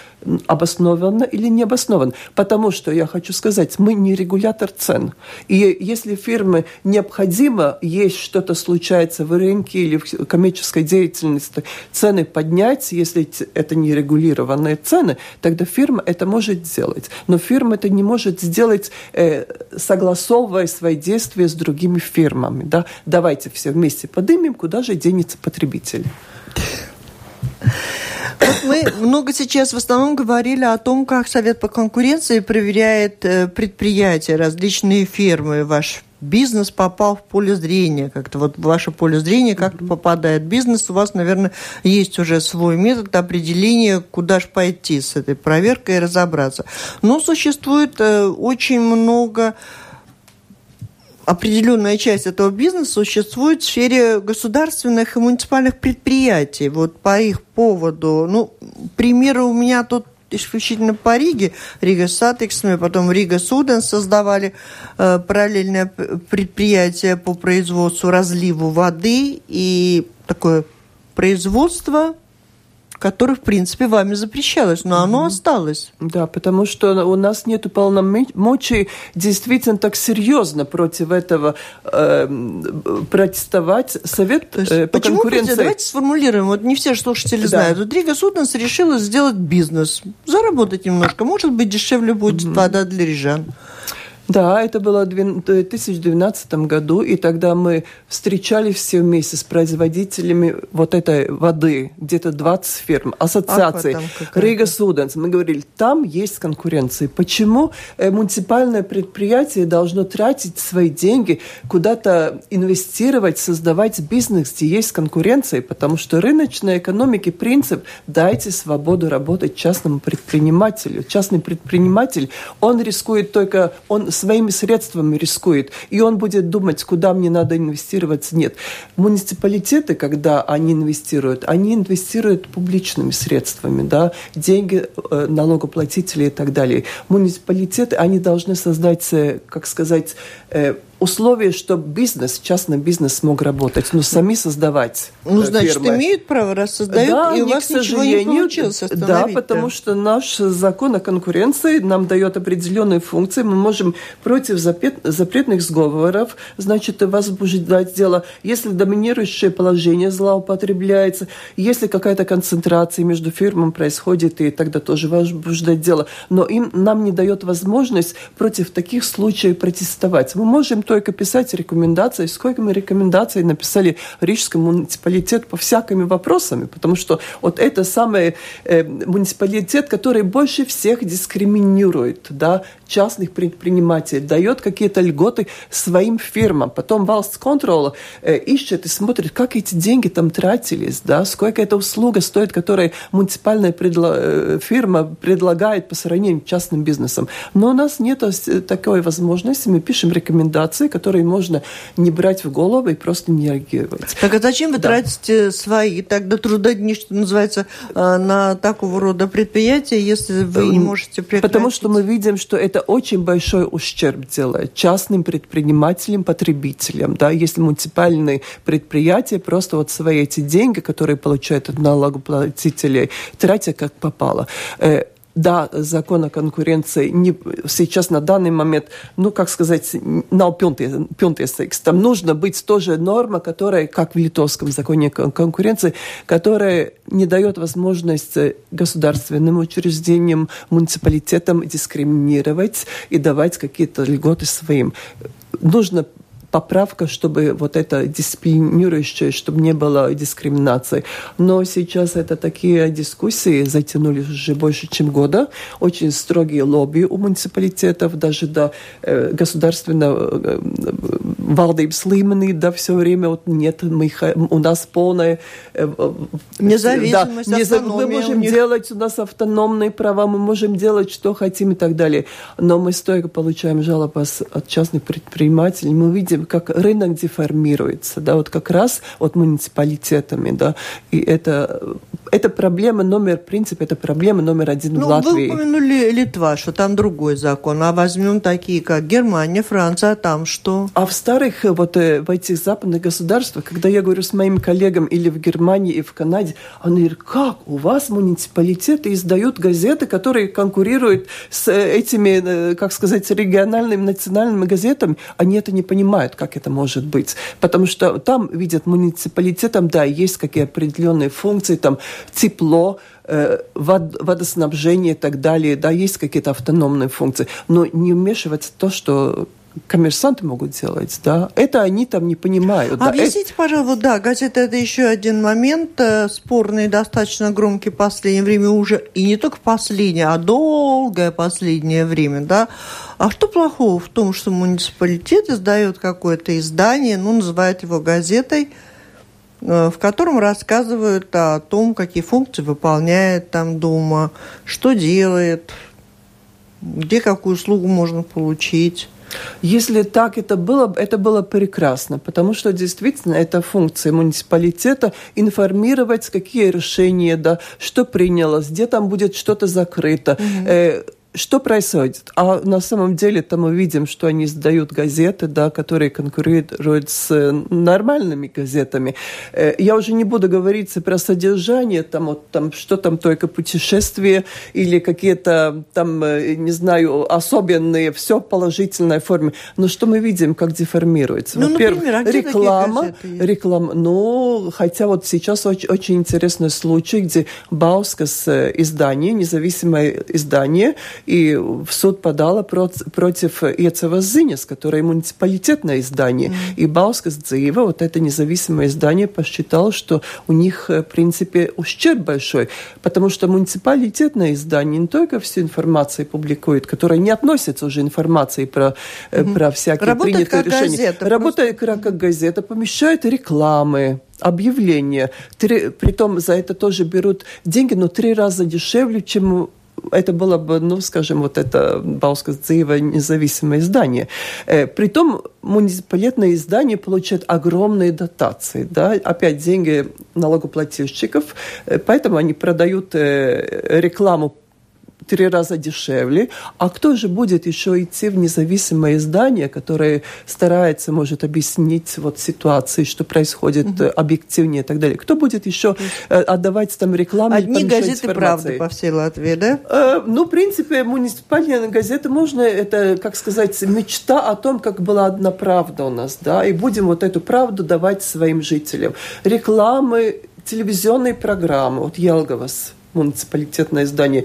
обоснованно 0.47 1.25
или 1.25 1.49
необоснованно. 1.49 2.13
Потому 2.35 2.71
что, 2.71 2.91
я 2.93 3.07
хочу 3.07 3.33
сказать, 3.33 3.79
мы 3.79 3.95
не 3.95 4.15
регулятор 4.15 4.71
цен. 4.71 5.13
И 5.49 5.77
если 5.81 6.15
фирмы 6.15 6.65
необходимо, 6.85 7.79
есть 7.83 8.19
что-то 8.19 8.55
случается 8.55 9.25
в 9.25 9.33
рынке 9.33 9.81
или 9.81 9.97
в 9.97 10.27
коммерческой 10.27 10.83
деятельности, 10.83 11.65
цены 11.93 12.25
поднять, 12.25 12.93
если 12.93 13.29
это 13.55 13.75
не 13.75 13.95
регулированные 13.95 14.77
цены, 14.85 15.17
тогда 15.41 15.65
фирма 15.65 16.03
это 16.05 16.27
может 16.27 16.67
сделать. 16.67 17.11
Но 17.27 17.39
фирма 17.39 17.75
это 17.75 17.89
не 17.89 18.03
может 18.03 18.41
сделать, 18.41 18.91
э, 19.13 19.45
согласовывая 19.77 20.67
свои 20.67 20.97
действия 20.97 21.49
с 21.49 21.55
другими 21.55 21.99
фирмами. 21.99 22.65
Да? 22.65 22.87
Давайте 23.07 23.51
все 23.51 23.71
вместе 23.71 24.09
поднимем, 24.09 24.55
куда 24.55 24.83
же 24.83 24.95
денется 24.95 25.39
потребитель. 25.39 26.05
Вот 28.41 28.65
мы 28.65 28.85
много 29.01 29.33
сейчас 29.33 29.73
в 29.73 29.77
основном 29.77 30.17
говорили 30.17 30.65
о 30.65 30.79
том, 30.79 31.07
как 31.07 31.29
Совет 31.29 31.61
по 31.61 31.69
конкуренции 31.69 32.41
проверяет 32.41 33.25
э, 33.25 33.49
предприятия, 33.49 34.37
различные 34.37 35.05
фирмы. 35.05 35.65
Ваш 35.65 36.05
бизнес 36.25 36.71
попал 36.71 37.17
в 37.17 37.23
поле 37.23 37.55
зрения, 37.55 38.11
как-то 38.11 38.39
вот 38.39 38.59
ваше 38.59 38.91
поле 38.91 39.21
зрения 39.21 39.55
как-то 39.55 39.85
попадает 39.85 40.43
бизнес, 40.43 40.91
у 40.91 40.95
вас, 40.95 41.15
наверное, 41.15 41.53
есть 41.83 42.19
уже 42.19 42.41
свой 42.41 42.77
метод 42.77 43.15
определения, 43.15 44.01
куда 44.01 44.41
же 44.41 44.49
пойти 44.49 45.01
с 45.01 45.17
этой 45.17 45.37
проверкой 45.37 45.97
и 45.97 46.01
разобраться. 46.01 46.65
Но 47.03 47.21
существует 47.21 48.01
э, 48.01 48.25
очень 48.25 48.81
много 48.81 49.55
определенная 51.27 51.97
часть 51.99 52.27
этого 52.27 52.51
бизнеса 52.51 52.93
существует 52.93 53.63
в 53.63 53.67
сфере 53.67 54.21
государственных 54.21 55.17
и 55.17 55.21
муниципальных 55.21 55.79
предприятий. 55.79 56.69
Вот 56.69 56.99
по 57.01 57.21
их 57.21 57.43
поводу, 57.43 58.27
ну, 58.29 58.53
примеры 58.97 59.43
у 59.43 59.53
меня 59.53 59.85
тут 59.85 60.07
исключительно 60.31 60.95
по 60.95 61.17
Риге. 61.17 61.53
Рига 61.81 62.09
Сатекс, 62.09 62.65
мы 62.65 62.79
потом 62.79 63.11
Рига 63.11 63.39
Суден 63.39 63.83
создавали 63.83 64.55
э, 64.99 65.19
параллельное 65.19 65.87
предприятие 65.87 67.17
по 67.17 67.35
производству 67.35 68.11
разливу 68.11 68.71
воды 68.71 69.41
и 69.49 70.09
такое 70.27 70.65
производство 71.15 72.17
которое, 72.99 73.35
в 73.35 73.41
принципе, 73.41 73.87
вами 73.87 74.15
запрещалось, 74.15 74.85
но 74.85 75.03
оно 75.03 75.27
осталось. 75.27 75.93
Да, 76.01 76.27
потому 76.27 76.67
что 76.67 77.05
у 77.05 77.17
нас 77.17 77.47
нет 77.47 77.71
полномочий 77.73 78.89
действительно 79.15 79.79
так 79.79 79.97
серьезно 79.97 80.65
против 80.65 81.11
этого 81.11 81.55
э, 81.85 82.29
протестовать. 83.11 83.99
Совет 84.05 84.57
э, 84.57 84.87
по 84.87 84.99
почему 84.99 85.17
конкуренции... 85.17 85.55
Давайте 85.55 85.85
сформулируем. 85.85 86.47
Вот 86.47 86.63
не 86.63 86.75
все 86.75 86.95
слушатели 86.95 87.43
да. 87.43 87.49
знают. 87.49 87.79
Вот 87.79 87.93
Рига 87.93 88.15
Суденс 88.15 88.55
решила 88.55 88.99
сделать 88.99 89.37
бизнес, 89.37 90.03
заработать 90.27 90.85
немножко. 90.85 91.25
Может 91.25 91.53
быть, 91.53 91.69
дешевле 91.69 92.15
будет 92.15 92.43
mm-hmm. 92.43 92.55
вода 92.55 92.85
для 92.85 93.05
рижан. 93.05 93.47
Да, 94.29 94.63
это 94.63 94.81
было 94.81 95.05
в 95.05 95.09
2012 95.09 96.55
году, 96.55 97.03
и 97.03 97.17
тогда 97.17 97.55
мы 97.55 97.85
встречались 98.09 98.77
все 98.77 99.01
вместе 99.01 99.37
с 99.37 99.45
производителями 99.45 100.57
вот 100.73 100.95
этой 100.95 101.31
воды, 101.31 101.93
где-то 101.99 102.33
20 102.33 102.75
фирм, 102.87 103.15
ассоциаций, 103.19 103.97
Рига 104.35 104.65
Суденс. 104.65 105.15
Мы 105.17 105.29
говорили, 105.29 105.63
там 105.77 106.05
есть 106.05 106.39
конкуренция. 106.39 107.09
Почему 107.09 107.73
э, 107.99 108.11
муниципальное 108.11 108.83
предприятие 108.83 109.67
должно 109.67 110.05
тратить 110.05 110.59
свои 110.59 110.89
деньги, 110.89 111.41
куда-то 111.69 112.43
инвестировать, 112.49 113.39
создавать 113.39 114.01
бизнес, 114.01 114.55
где 114.55 114.67
есть 114.67 114.93
конкуренция? 114.93 115.61
Потому 115.61 115.99
что 115.99 116.23
рыночной 116.23 116.79
экономики 116.79 117.31
принцип 117.31 117.85
«дайте 118.07 118.51
свободу 118.51 119.11
работать 119.11 119.55
частному 119.55 120.01
предпринимателю». 120.01 121.03
Частный 121.03 121.41
предприниматель, 121.41 122.31
он 122.61 122.81
рискует 122.81 123.33
только, 123.33 123.75
он 123.89 124.14
своими 124.15 124.51
средствами 124.51 125.17
рискует, 125.17 125.71
и 125.91 126.01
он 126.01 126.19
будет 126.19 126.51
думать, 126.51 126.83
куда 126.85 127.15
мне 127.15 127.31
надо 127.31 127.57
инвестировать. 127.57 128.33
Нет. 128.33 128.57
Муниципалитеты, 128.97 129.95
когда 129.95 130.43
они 130.43 130.73
инвестируют, 130.73 131.45
они 131.47 131.75
инвестируют 131.75 132.49
публичными 132.49 133.11
средствами, 133.11 133.87
да, 133.87 134.13
деньги 134.35 134.87
э, 135.11 135.27
налогоплатителей 135.29 136.29
и 136.29 136.31
так 136.31 136.53
далее. 136.53 136.85
Муниципалитеты, 137.09 137.97
они 137.97 138.19
должны 138.19 138.55
создать, 138.55 139.07
э, 139.13 139.41
как 139.49 139.67
сказать, 139.67 140.17
э, 140.51 140.75
условия, 141.01 141.53
чтобы 141.53 141.89
бизнес, 141.89 142.41
частный 142.43 142.79
бизнес 142.79 143.15
смог 143.15 143.43
работать, 143.43 143.93
но 143.93 144.03
сами 144.03 144.35
создавать 144.35 145.13
Ну, 145.25 145.43
э, 145.43 145.47
значит, 145.47 145.75
фирмы. 145.75 145.97
имеют 145.97 146.27
право, 146.27 146.55
раз 146.55 146.77
создают, 146.77 147.11
да, 147.11 147.37
и 147.37 147.43
у 147.43 147.49
вас 147.49 147.71
ничего 147.71 148.05
не 148.05 148.25
получилось 148.25 148.83
Да, 148.95 149.27
потому 149.33 149.71
что 149.71 149.95
наш 149.95 150.37
закон 150.37 150.95
о 150.95 151.01
конкуренции 151.01 151.79
нам 151.79 152.07
дает 152.07 152.37
определенные 152.37 153.01
функции. 153.01 153.43
Мы 153.43 153.57
можем 153.57 153.95
против 154.23 154.59
запрет, 154.59 154.99
запретных 155.03 155.63
сговоров, 155.63 156.37
значит, 156.57 157.03
возбуждать 157.03 157.95
дело. 157.95 158.25
Если 158.43 158.69
доминирующее 158.69 159.51
положение 159.51 160.11
злоупотребляется, 160.11 161.29
если 161.57 161.87
какая-то 161.87 162.25
концентрация 162.25 163.05
между 163.05 163.31
фирмами 163.31 163.71
происходит, 163.71 164.41
и 164.41 164.51
тогда 164.51 164.81
тоже 164.81 165.09
возбуждать 165.09 165.81
дело. 165.81 166.07
Но 166.31 166.45
им 166.45 166.71
нам 166.73 167.05
не 167.05 167.13
дает 167.13 167.45
возможность 167.45 168.15
против 168.37 168.71
таких 168.71 169.05
случаев 169.05 169.59
протестовать. 169.59 170.35
Мы 170.35 170.45
можем 170.45 170.83
только 170.85 171.13
писать 171.13 171.55
рекомендации. 171.55 172.27
Сколько 172.27 172.63
мы 172.63 172.73
рекомендаций 172.73 173.43
написали 173.43 173.97
Рижскому 174.21 174.73
муниципалитету 174.73 175.47
по 175.49 175.57
всякими 175.57 176.03
вопросами, 176.03 176.67
потому 176.67 176.97
что 176.97 177.21
вот 177.41 177.59
это 177.59 177.85
самый 177.85 178.35
э, 178.65 178.83
муниципалитет, 178.85 179.89
который 179.89 180.23
больше 180.23 180.65
всех 180.65 181.05
дискриминирует 181.05 182.27
да, 182.31 182.63
частных 182.87 183.31
предпринимателей, 183.33 184.21
дает 184.21 184.61
какие-то 184.61 185.01
льготы 185.01 185.47
своим 185.71 186.19
фирмам. 186.19 186.71
Потом 186.71 187.05
Валс 187.05 187.37
Контрол 187.39 187.95
э, 188.23 188.37
ищет 188.37 188.87
и 188.87 188.89
смотрит, 188.89 189.31
как 189.31 189.57
эти 189.57 189.75
деньги 189.75 190.09
там 190.09 190.31
тратились, 190.31 191.01
да, 191.05 191.25
сколько 191.25 191.63
эта 191.63 191.77
услуга 191.77 192.21
стоит, 192.21 192.53
которую 192.53 192.93
муниципальная 193.13 193.73
предло... 193.73 194.15
Э, 194.17 194.59
фирма 194.63 195.05
предлагает 195.21 195.89
по 195.89 195.95
сравнению 195.95 196.43
с 196.45 196.49
частным 196.49 196.85
бизнесом. 196.85 197.29
Но 197.55 197.71
у 197.71 197.73
нас 197.73 198.01
нет 198.01 198.23
такой 198.67 199.03
возможности, 199.03 199.69
мы 199.69 199.81
пишем 199.81 200.13
рекомендации 200.13 200.74
ситуации, 200.75 200.89
которые 200.89 201.25
можно 201.25 201.63
не 201.97 202.11
брать 202.11 202.45
в 202.45 202.51
голову 202.51 202.89
и 202.89 202.95
просто 202.95 203.33
не 203.33 203.47
реагировать. 203.47 204.17
Так 204.21 204.35
а 204.35 204.39
зачем 204.41 204.73
вы 204.73 204.79
да. 204.79 204.89
тратите 204.89 205.51
свои 205.51 206.03
тогда 206.03 206.37
трудодни, 206.37 206.95
что 206.95 207.15
называется, 207.15 207.67
э, 207.95 208.17
на 208.19 208.55
такого 208.57 209.01
рода 209.01 209.27
предприятия, 209.27 210.01
если 210.01 210.45
вы 210.45 210.67
не 210.69 210.79
можете 210.79 211.23
прекратить? 211.23 211.43
Потому 211.43 211.71
что 211.71 211.89
мы 211.89 212.03
видим, 212.03 212.37
что 212.37 212.57
это 212.57 212.81
очень 212.81 213.23
большой 213.23 213.67
ущерб 213.71 214.29
делает 214.29 214.75
частным 214.75 215.25
предпринимателям, 215.25 216.25
потребителям. 216.25 217.17
Да? 217.17 217.31
Если 217.31 217.61
муниципальные 217.61 218.41
предприятия 218.65 219.39
просто 219.39 219.77
вот 219.77 219.91
свои 219.91 220.23
эти 220.23 220.41
деньги, 220.41 220.81
которые 220.81 221.17
получают 221.17 221.69
от 221.69 221.79
налогоплатителей, 221.79 223.11
тратят 223.39 223.77
как 223.77 223.93
попало 223.93 224.47
э, 224.79 225.05
да, 225.35 225.69
закон 225.73 226.25
о 226.25 226.31
конкуренции 226.31 227.09
не, 227.09 227.35
сейчас 227.67 228.11
на 228.11 228.21
данный 228.21 228.51
момент, 228.51 228.87
ну, 229.17 229.31
как 229.31 229.49
сказать, 229.49 229.97
на 230.31 230.51
пюнтес 230.53 231.57
Там 231.83 232.01
нужно 232.01 232.35
быть 232.35 232.65
тоже 232.65 232.97
норма, 232.99 233.41
которая, 233.41 233.87
как 233.87 234.15
в 234.15 234.19
литовском 234.19 234.71
законе 234.71 235.09
о 235.09 235.31
конкуренции, 235.31 235.95
которая 236.27 236.93
не 237.11 237.27
дает 237.27 237.59
возможности 237.59 238.57
государственным 238.71 239.59
учреждениям, 239.59 240.49
муниципалитетам 240.71 241.67
дискриминировать 241.67 242.87
и 243.11 243.19
давать 243.19 243.59
какие-то 243.59 244.05
льготы 244.05 244.47
своим. 244.47 244.93
Нужно 245.61 246.07
поправка, 246.55 247.09
чтобы 247.09 247.53
вот 247.59 247.77
это 247.77 248.07
дисциплинирующее, 248.07 249.33
чтобы 249.33 249.61
не 249.61 249.73
было 249.73 250.15
дискриминации. 250.15 251.03
Но 251.37 251.65
сейчас 251.65 252.15
это 252.15 252.37
такие 252.37 252.91
дискуссии 252.91 253.65
затянулись 253.65 254.29
уже 254.29 254.55
больше, 254.55 254.87
чем 254.87 255.11
года. 255.11 255.49
Очень 255.81 256.13
строгие 256.13 256.63
лобби 256.63 257.03
у 257.11 257.17
муниципалитетов, 257.17 258.17
даже 258.17 258.47
до 258.47 258.71
э, 259.03 259.33
государственного 259.33 260.41
э, 260.45 260.61
валдības 261.39 262.05
līmenī, 262.07 262.53
да, 262.53 262.71
все 262.71 262.95
время 262.95 263.29
вот 263.29 263.43
нет, 263.47 263.83
мы, 263.83 264.11
у 264.51 264.59
нас 264.59 264.89
полная 264.93 265.39
э, 265.75 265.89
независимость, 266.61 267.51
да, 267.51 267.59
незав... 267.59 267.83
мы 267.83 268.07
можем 268.07 268.41
делать, 268.41 268.93
у 268.93 268.95
нас 268.95 269.19
автономные 269.19 269.91
права, 269.91 270.27
мы 270.27 270.39
можем 270.39 270.77
делать, 270.77 271.11
что 271.11 271.35
хотим 271.35 271.73
и 271.73 271.75
так 271.75 271.97
далее. 271.97 272.25
Но 272.59 272.79
мы 272.79 272.93
столько 272.93 273.29
получаем 273.29 273.83
жалоб 273.83 274.17
от 274.17 274.69
частных 274.69 275.03
предпринимателей, 275.03 275.95
мы 275.95 276.15
видим, 276.15 276.44
как 276.45 276.71
рынок 276.71 277.15
деформируется, 277.15 278.21
да, 278.21 278.37
вот 278.37 278.51
как 278.51 278.71
раз 278.71 279.03
от 279.19 279.37
муниципалитетами, 279.37 280.51
да, 280.51 280.75
и 281.11 281.19
это, 281.19 281.97
это 282.31 282.49
проблема 282.49 283.03
номер, 283.03 283.39
в 283.39 283.45
принципе, 283.45 283.85
это 283.85 283.97
проблема 283.97 284.43
номер 284.43 284.71
один 284.71 284.95
ну, 284.95 285.07
в 285.07 285.09
Латвии. 285.09 285.49
Вы 285.49 285.55
упомянули 285.55 286.11
Литва, 286.11 286.57
что 286.57 286.73
там 286.73 286.97
другой 286.97 287.37
закон, 287.37 287.83
а 287.83 287.93
возьмем 287.93 288.41
такие, 288.41 288.81
как 288.81 289.07
Германия, 289.07 289.63
Франция, 289.63 290.13
а 290.13 290.17
там 290.17 290.47
что? 290.47 290.89
А 290.95 291.07
в 291.07 291.13
старых, 291.13 291.65
вот 291.65 291.97
э, 291.97 292.21
в 292.21 292.31
этих 292.31 292.59
западных 292.59 293.01
государствах, 293.01 293.65
когда 293.65 293.89
я 293.89 294.03
говорю 294.03 294.23
с 294.23 294.33
моими 294.33 294.59
коллегами 294.59 295.07
или 295.09 295.29
в 295.29 295.39
Германии, 295.39 295.93
и 295.93 296.03
в 296.03 296.13
Канаде, 296.13 296.55
они 296.81 297.01
говорят, 297.01 297.19
как 297.23 297.69
у 297.69 297.77
вас 297.77 298.09
муниципалитеты 298.09 299.13
издают 299.13 299.59
газеты, 299.59 300.07
которые 300.07 300.49
конкурируют 300.49 301.27
с 301.51 301.69
э, 301.69 301.93
этими, 301.97 302.43
э, 302.45 302.75
как 302.75 302.93
сказать, 302.93 303.31
региональными, 303.31 304.03
национальными 304.03 304.67
газетами, 304.67 305.17
они 305.37 305.57
это 305.57 305.73
не 305.73 305.83
понимают 305.83 306.34
понимают, 306.35 306.37
как 306.37 306.57
это 306.57 306.71
может 306.71 307.05
быть. 307.05 307.37
Потому 307.61 307.87
что 307.87 308.19
там 308.19 308.49
видят 308.53 308.87
муниципалитетом, 308.87 309.89
да, 309.89 310.05
есть 310.05 310.37
какие 310.37 310.65
определенные 310.65 311.29
функции, 311.29 311.77
там 311.77 311.99
тепло, 312.35 312.99
э, 313.25 313.59
вод, 313.75 314.17
водоснабжение 314.21 315.13
и 315.13 315.17
так 315.17 315.41
далее, 315.41 315.77
да, 315.77 315.91
есть 315.91 316.19
какие-то 316.19 316.51
автономные 316.51 317.09
функции, 317.09 317.47
но 317.69 317.87
не 317.87 318.13
вмешиваться 318.13 318.73
то, 318.77 318.91
что 318.91 319.49
коммерсанты 319.87 320.47
могут 320.47 320.71
делать, 320.71 321.21
да, 321.25 321.51
это 321.57 321.83
они 321.83 322.07
там 322.07 322.29
не 322.29 322.37
понимают. 322.37 323.01
Объясните, 323.01 323.51
да. 323.51 323.55
пожалуйста, 323.57 324.03
да, 324.03 324.19
газета 324.21 324.61
это 324.61 324.77
еще 324.77 325.05
один 325.05 325.43
момент, 325.43 325.99
э, 326.01 326.29
спорный, 326.29 326.89
достаточно 326.89 327.51
громкий 327.51 327.91
в 327.91 327.97
последнее 327.97 328.45
время 328.45 328.71
уже, 328.71 329.05
и 329.15 329.25
не 329.25 329.37
только 329.37 329.59
последнее, 329.59 330.29
а 330.29 330.39
долгое 330.39 331.31
последнее 331.33 332.07
время, 332.07 332.43
да. 332.43 332.69
А 333.19 333.31
что 333.31 333.49
плохого 333.49 333.99
в 333.99 334.09
том, 334.09 334.33
что 334.33 334.51
муниципалитет 334.51 335.51
издает 335.51 335.99
какое-то 335.99 336.57
издание, 336.59 337.19
ну, 337.19 337.33
называет 337.33 337.83
его 337.83 338.01
газетой, 338.01 338.71
э, 339.61 339.91
в 339.91 339.99
котором 339.99 340.39
рассказывают 340.39 341.35
о 341.35 341.59
том, 341.59 341.95
какие 341.95 342.23
функции 342.23 342.63
выполняет 342.63 343.51
там 343.51 343.81
Дума, 343.81 344.31
что 344.65 344.93
делает, 344.93 345.73
где 346.81 347.21
какую 347.21 347.55
услугу 347.55 347.89
можно 347.89 348.23
получить. 348.23 349.09
Если 349.63 350.03
так 350.03 350.39
это 350.39 350.57
было, 350.57 350.93
это 350.97 351.19
было 351.19 351.43
прекрасно, 351.43 352.19
потому 352.19 352.55
что 352.55 352.73
действительно 352.73 353.35
это 353.35 353.63
функция 353.63 354.13
муниципалитета 354.13 355.13
информировать, 355.37 356.29
какие 356.31 356.71
решения, 356.71 357.37
да, 357.37 357.59
что 357.79 358.05
принялось, 358.05 358.69
где 358.69 358.87
там 358.87 359.09
будет 359.09 359.35
что-то 359.35 359.67
закрыто. 359.67 360.33
Угу. 360.33 360.69
Э, 360.69 361.03
что 361.35 361.59
происходит? 361.59 362.31
А 362.37 362.61
на 362.65 362.81
самом 362.81 363.17
деле 363.17 363.43
там 363.43 363.63
мы 363.63 363.75
видим, 363.75 364.07
что 364.07 364.29
они 364.29 364.45
издают 364.45 364.93
газеты, 364.93 365.49
да, 365.49 365.71
которые 365.71 366.11
конкурируют 366.11 367.11
с 367.11 367.31
э, 367.31 367.51
нормальными 367.71 368.51
газетами. 368.55 369.17
Э, 369.53 369.75
я 369.79 369.97
уже 369.97 370.13
не 370.13 370.25
буду 370.25 370.49
говорить 370.49 370.93
про 371.05 371.19
содержание, 371.19 372.05
там, 372.05 372.27
вот, 372.27 372.49
там, 372.51 372.73
что 372.73 372.97
там 372.97 373.19
только 373.19 373.49
путешествия 373.49 374.45
или 374.75 375.01
какие-то 375.01 375.85
там, 375.93 376.23
э, 376.23 376.55
не 376.55 376.71
знаю, 376.71 377.33
особенные, 377.33 378.13
все 378.13 378.41
положительной 378.41 379.19
форме. 379.19 379.53
Но 379.77 379.89
что 379.89 380.07
мы 380.07 380.21
видим, 380.21 380.55
как 380.55 380.73
деформируется? 380.73 381.59
Ну, 381.59 381.73
Во-первых, 381.73 382.05
например, 382.05 382.27
а 382.27 382.31
реклама, 382.31 383.15
реклама. 383.23 383.95
Ну, 383.95 384.71
хотя 384.73 385.09
вот 385.09 385.27
сейчас 385.27 385.67
очень, 385.67 385.89
очень 385.89 386.15
интересный 386.17 386.71
случай, 386.71 387.21
где 387.21 387.47
Баускас 387.71 388.47
издание, 388.47 389.33
независимое 389.33 390.23
издание, 390.29 390.95
и 391.27 391.57
в 391.57 391.89
суд 391.91 392.23
подала 392.23 392.63
против 392.63 393.63
Ецева 393.63 394.21
Зинес, 394.21 394.67
которое 394.67 395.03
муниципалитетное 395.03 396.01
издание. 396.01 396.51
Mm-hmm. 396.51 396.75
И 396.77 396.87
Баускас 396.87 397.37
Дзиева, 397.37 397.85
вот 397.85 398.03
это 398.03 398.21
независимое 398.21 398.87
издание, 398.87 399.27
посчитал, 399.27 399.93
что 399.93 400.23
у 400.49 400.53
них, 400.53 400.91
э, 400.91 401.03
в 401.03 401.07
принципе, 401.07 401.73
ущерб 401.77 402.21
большой, 402.21 402.69
потому 403.03 403.29
что 403.29 403.49
муниципалитетное 403.49 404.53
издание 404.53 405.01
не 405.01 405.09
только 405.09 405.41
всю 405.41 405.61
информацию 405.61 406.27
публикует, 406.27 406.87
которая 406.87 407.19
не 407.19 407.31
относится 407.31 407.87
уже 407.87 408.01
информации 408.01 408.65
про, 408.65 408.95
mm-hmm. 409.31 409.55
про 409.55 409.71
всякие 409.71 410.07
Работает 410.07 410.49
принятые 410.49 410.63
как 410.63 410.73
решения. 410.73 410.97
Газета, 410.97 411.29
Работает 411.29 411.79
просто... 411.79 412.03
как 412.03 412.17
газета, 412.17 412.63
помещает 412.63 413.25
рекламы, 413.25 414.21
объявления. 414.41 415.31
Три, 415.57 415.91
притом 415.91 416.41
за 416.41 416.55
это 416.55 416.75
тоже 416.75 417.05
берут 417.05 417.45
деньги, 417.65 417.95
но 417.95 418.09
три 418.09 418.35
раза 418.35 418.65
дешевле, 418.65 419.23
чем 419.23 419.71
это 420.13 420.33
было 420.33 420.59
бы, 420.59 420.81
ну, 420.81 421.01
скажем, 421.01 421.43
вот 421.43 421.59
это 421.59 422.01
Баускас 422.03 422.59
Дзиева 422.59 422.99
независимое 422.99 423.79
издание. 423.79 424.29
Э, 424.67 424.87
притом 424.87 425.43
муниципалитетные 425.63 426.55
издания 426.55 426.97
получают 426.97 427.45
огромные 427.47 428.13
дотации, 428.13 428.87
да, 428.91 429.13
опять 429.13 429.59
деньги 429.59 430.09
налогоплательщиков, 430.35 431.55
э, 431.87 431.99
поэтому 431.99 432.37
они 432.37 432.53
продают 432.53 433.15
э, 433.15 434.01
рекламу 434.01 434.57
три 435.27 435.49
раза 435.49 435.77
дешевле. 435.77 436.51
А 436.79 436.89
кто 436.89 437.17
же 437.17 437.29
будет 437.29 437.67
еще 437.67 438.03
идти 438.03 438.29
в 438.29 438.37
независимое 438.37 439.17
издание, 439.17 439.69
которое 439.69 440.23
старается, 440.47 441.13
может, 441.13 441.45
объяснить 441.45 442.19
вот 442.19 442.39
ситуации, 442.39 443.05
что 443.05 443.25
происходит 443.25 443.87
угу. 443.87 444.11
объективнее 444.15 444.83
и 444.83 444.85
так 444.85 444.99
далее? 444.99 445.17
Кто 445.17 445.37
будет 445.37 445.67
еще 445.67 445.97
э, 446.29 446.41
отдавать 446.41 446.97
там 446.99 447.15
рекламу? 447.15 447.55
Одни 447.55 447.85
газеты 447.85 448.33
правды 448.33 448.79
по 448.79 448.89
всей 448.89 449.11
Латвии, 449.11 449.55
да? 449.55 449.81
Э, 449.89 450.23
ну, 450.27 450.45
в 450.45 450.49
принципе, 450.49 451.05
муниципальная 451.05 451.89
газета 451.89 452.29
можно, 452.29 452.61
это, 452.61 453.17
как 453.17 453.37
сказать, 453.37 453.81
мечта 453.83 454.41
о 454.41 454.57
том, 454.57 454.79
как 454.79 455.01
была 455.01 455.27
одна 455.27 455.51
правда 455.51 456.05
у 456.05 456.11
нас, 456.11 456.39
да, 456.41 456.65
и 456.65 456.73
будем 456.73 457.07
вот 457.07 457.23
эту 457.23 457.41
правду 457.41 457.85
давать 457.85 458.23
своим 458.23 458.63
жителям. 458.63 459.15
Рекламы, 459.45 460.43
телевизионные 460.65 461.35
программы, 461.35 462.01
вот 462.03 462.19
Елговас, 462.19 462.93
муниципалитетное 463.13 464.05
издание, 464.05 464.45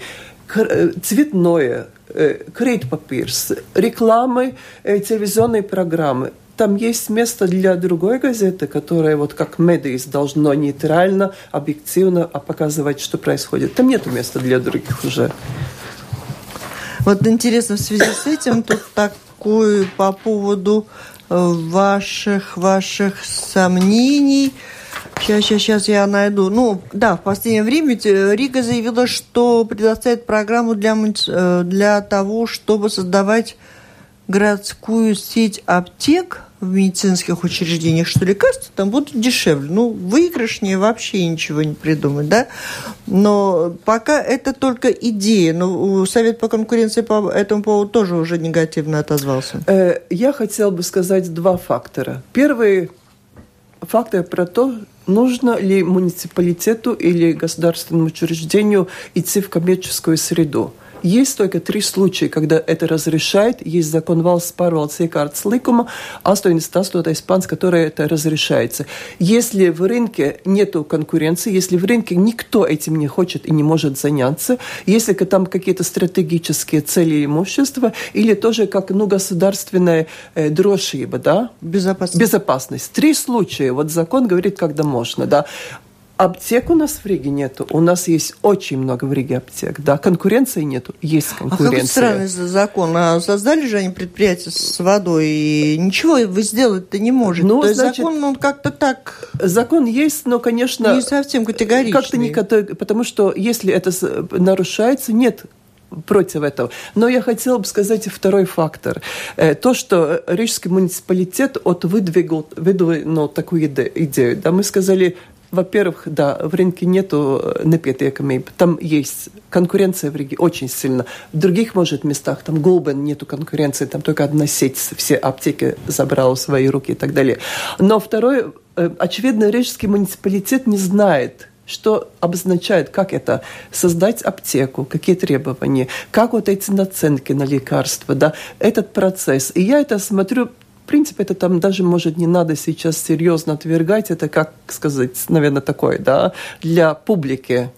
цветное, 1.02 1.88
э, 2.10 2.44
крейт-папирс, 2.54 3.54
рекламы, 3.76 4.56
э, 4.84 5.00
телевизионные 5.00 5.64
программы. 5.64 6.32
Там 6.58 6.76
есть 6.76 7.10
место 7.10 7.48
для 7.48 7.76
другой 7.76 8.20
газеты, 8.20 8.68
которая 8.68 9.16
вот 9.16 9.34
как 9.34 9.60
Медис 9.60 10.06
должно 10.06 10.54
нейтрально, 10.54 11.34
объективно 11.52 12.28
показывать, 12.28 13.00
что 13.00 13.18
происходит. 13.18 13.76
Там 13.76 13.88
нет 13.88 14.06
места 14.08 14.40
для 14.40 14.60
других 14.60 15.04
уже. 15.06 15.32
Вот 17.02 17.26
интересно, 17.26 17.78
в 17.78 17.80
связи 17.80 18.12
с 18.12 18.28
этим 18.28 18.64
тут 18.64 18.82
такое 18.94 19.86
по 19.96 20.12
поводу 20.12 20.86
ваших, 21.30 22.58
ваших 22.58 23.24
сомнений– 23.24 24.54
Сейчас, 25.30 25.46
сейчас, 25.46 25.62
сейчас 25.62 25.88
я 25.88 26.08
найду. 26.08 26.50
Ну, 26.50 26.82
да, 26.92 27.15
в 27.15 27.22
последнее 27.22 27.62
время 27.62 27.94
Рига 27.94 28.63
заявила, 28.63 29.06
что 29.06 29.63
предоставит 29.63 30.26
программу 30.26 30.74
для, 30.74 30.98
э, 31.28 31.62
для 31.63 32.02
того, 32.02 32.48
чтобы 32.48 32.89
создавать 32.89 33.56
городскую 34.28 35.13
сеть 35.13 35.62
аптек 35.68 36.42
в 36.60 36.74
медицинских 36.74 37.44
учреждениях, 37.44 38.08
что 38.08 38.26
лекарства 38.26 38.74
там 38.76 38.89
будут 38.89 39.12
дешевле. 39.13 39.70
Ну, 39.70 39.89
выигрышнее 39.92 40.80
вообще 40.80 41.24
ничего 41.28 41.62
не 41.62 41.76
придумать, 41.76 42.28
да? 42.28 42.48
Но 43.06 43.76
пока 43.86 44.20
это 44.20 44.54
только 44.54 44.89
идея. 44.89 45.54
Но 45.54 46.08
Совет 46.08 46.39
по 46.39 46.48
конкуренции 46.48 47.02
по 47.02 47.30
этому 47.30 47.62
поводу 47.62 47.92
тоже 47.92 48.15
уже 48.15 48.39
негативно 48.39 48.98
отозвался. 48.98 49.62
Э, 49.68 50.00
я 50.10 50.34
хотела 50.34 50.72
бы 50.72 50.82
сказать 50.82 51.32
два 51.32 51.58
фактора. 51.58 52.24
Первый 52.34 52.89
фактор 53.89 54.23
про 54.23 54.45
то, 54.45 54.75
нужно 55.08 55.58
ли 55.60 55.84
муниципалитету 55.84 56.93
или 56.93 57.34
государственному 57.34 58.08
учреждению 58.08 58.88
идти 59.15 59.41
в 59.41 59.49
коммерческую 59.49 60.17
среду. 60.17 60.73
Есть 61.04 61.38
только 61.38 61.60
три 61.60 61.82
случая, 61.82 62.30
когда 62.30 62.62
это 62.66 62.88
разрешает. 62.88 63.66
Есть 63.66 63.92
закон 63.92 64.22
valsts 64.22 64.54
pārvaldes 64.56 65.00
iekārtas 65.00 65.46
likuma 65.46 65.88
88. 66.24 67.26
панс, 67.26 67.48
который 67.48 67.84
это 67.84 68.08
разрешается. 68.08 68.86
Если 69.20 69.70
в 69.70 69.82
рынке 69.84 70.40
нет 70.46 70.76
конкуренции, 70.88 71.52
если 71.52 71.78
в 71.78 71.86
рынке 71.86 72.16
никто 72.16 72.66
этим 72.66 72.96
не 72.98 73.08
хочет 73.08 73.48
и 73.48 73.52
не 73.52 73.64
может 73.64 73.98
заняться, 73.98 74.58
если 74.86 75.14
там 75.14 75.46
какие-то 75.46 75.84
стратегические 75.84 76.82
цели 76.82 77.26
имущества, 77.26 77.94
или 78.14 78.34
тоже 78.34 78.68
как 78.68 78.90
ну, 78.92 79.08
государственная 79.08 80.08
э, 80.36 80.50
дрожжиба, 80.50 81.18
да? 81.18 81.50
Безопасность. 81.62 82.22
Безопасность. 82.22 82.92
Три 82.92 83.14
случая. 83.14 83.72
Вот 83.72 83.92
закон 83.92 84.28
говорит, 84.28 84.58
когда 84.58 84.84
можно, 84.84 85.26
да. 85.26 85.46
Аптек 86.19 86.69
у 86.69 86.75
нас 86.75 86.99
в 87.01 87.05
Риге 87.05 87.29
нету. 87.29 87.65
У 87.69 87.79
нас 87.79 88.10
есть 88.10 88.34
очень 88.41 88.77
много 88.77 89.05
в 89.05 89.13
Риге 89.13 89.38
аптек. 89.38 89.79
Да, 89.79 89.97
конкуренции 89.97 90.63
нету. 90.63 90.93
Есть 91.01 91.29
конкуренция. 91.29 91.67
А 91.69 91.71
какой 91.71 91.88
странный 91.88 92.27
закон. 92.27 92.97
А 92.97 93.21
создали 93.21 93.65
же 93.65 93.77
они 93.77 93.89
предприятие 93.91 94.51
с 94.51 94.79
водой, 94.79 95.27
и 95.27 95.77
ничего 95.77 96.17
вы 96.27 96.41
сделать-то 96.41 96.99
не 96.99 97.13
можете. 97.13 97.47
Ну, 97.47 97.62
То 97.62 97.73
значит, 97.73 98.03
закон, 98.03 98.21
он 98.21 98.36
как-то 98.36 98.69
так... 98.71 99.32
Закон 99.41 99.86
есть, 99.86 100.25
но, 100.25 100.39
конечно... 100.39 100.93
Не 100.93 101.01
совсем 101.01 101.45
категоричный. 101.45 101.93
Как-то 101.93 102.17
не 102.17 102.75
Потому 102.75 103.05
что 103.05 103.34
если 103.34 103.71
это 103.73 103.89
нарушается, 104.32 105.13
нет 105.13 105.45
против 106.05 106.43
этого. 106.43 106.69
Но 106.95 107.08
я 107.08 107.21
хотела 107.21 107.60
бы 107.60 107.65
сказать 107.65 108.08
второй 108.08 108.43
фактор. 108.43 109.01
Э, 109.38 109.55
то, 109.55 109.73
что 109.73 110.21
Рижский 110.27 110.69
муниципалитет 110.69 111.58
от 111.63 111.86
выдвигал, 111.86 112.45
выдвинул 112.58 113.29
такую 113.29 113.67
идею. 113.67 114.38
Да, 114.38 114.51
мы 114.51 114.63
сказали, 114.63 115.17
во-первых, 115.52 116.04
да, 116.06 116.38
в 116.42 116.54
рынке 116.54 116.86
нету 116.86 117.42
э, 117.44 117.64
непиetiekамība. 117.64 118.50
Там 118.58 118.78
есть 118.80 119.30
конкуренция 119.50 120.12
в 120.12 120.16
Риге 120.16 120.38
очень 120.38 120.70
сильно. 120.70 121.06
В 121.34 121.38
других, 121.38 121.76
может, 121.76 122.04
местах, 122.04 122.44
там 122.44 122.62
Голбен 122.62 123.04
нету 123.04 123.26
конкуренции, 123.26 123.86
там 123.86 124.02
только 124.02 124.24
одна 124.24 124.48
сеть, 124.48 124.78
все 124.78 125.16
аптеки 125.16 125.76
забрала 125.88 126.36
в 126.36 126.40
свои 126.40 126.68
руки 126.68 126.92
и 126.92 126.96
так 126.96 127.14
далее. 127.14 127.40
Но 127.80 128.00
второе, 128.00 128.52
э, 128.76 128.90
очевидно, 129.00 129.50
рижский 129.50 129.88
муниципалитет 129.88 130.68
не 130.68 130.78
знает, 130.78 131.48
что 131.66 132.10
обозначает, 132.20 132.90
как 132.90 133.14
это 133.14 133.42
создать 133.72 134.22
аптеку, 134.24 134.86
какие 134.86 135.16
требования, 135.16 135.88
как 136.12 136.34
вот 136.34 136.50
эти 136.50 136.72
наценки 136.72 137.32
на 137.32 137.44
лекарства, 137.44 138.16
да, 138.16 138.34
этот 138.58 138.92
процесс. 138.92 139.52
И 139.54 139.62
я 139.62 139.80
это 139.80 140.00
смотрю 140.00 140.50
принципе, 140.89 141.23
это 141.23 141.36
там 141.36 141.59
даже, 141.59 141.84
может, 141.84 142.18
не 142.18 142.28
надо 142.28 142.55
сейчас 142.55 142.97
серьезно 142.97 143.53
отвергать. 143.53 144.11
Это, 144.11 144.28
как 144.28 144.53
сказать, 144.68 145.18
наверное, 145.30 145.61
такое, 145.61 145.99
да, 145.99 146.34
для 146.61 146.93
публики 146.93 147.70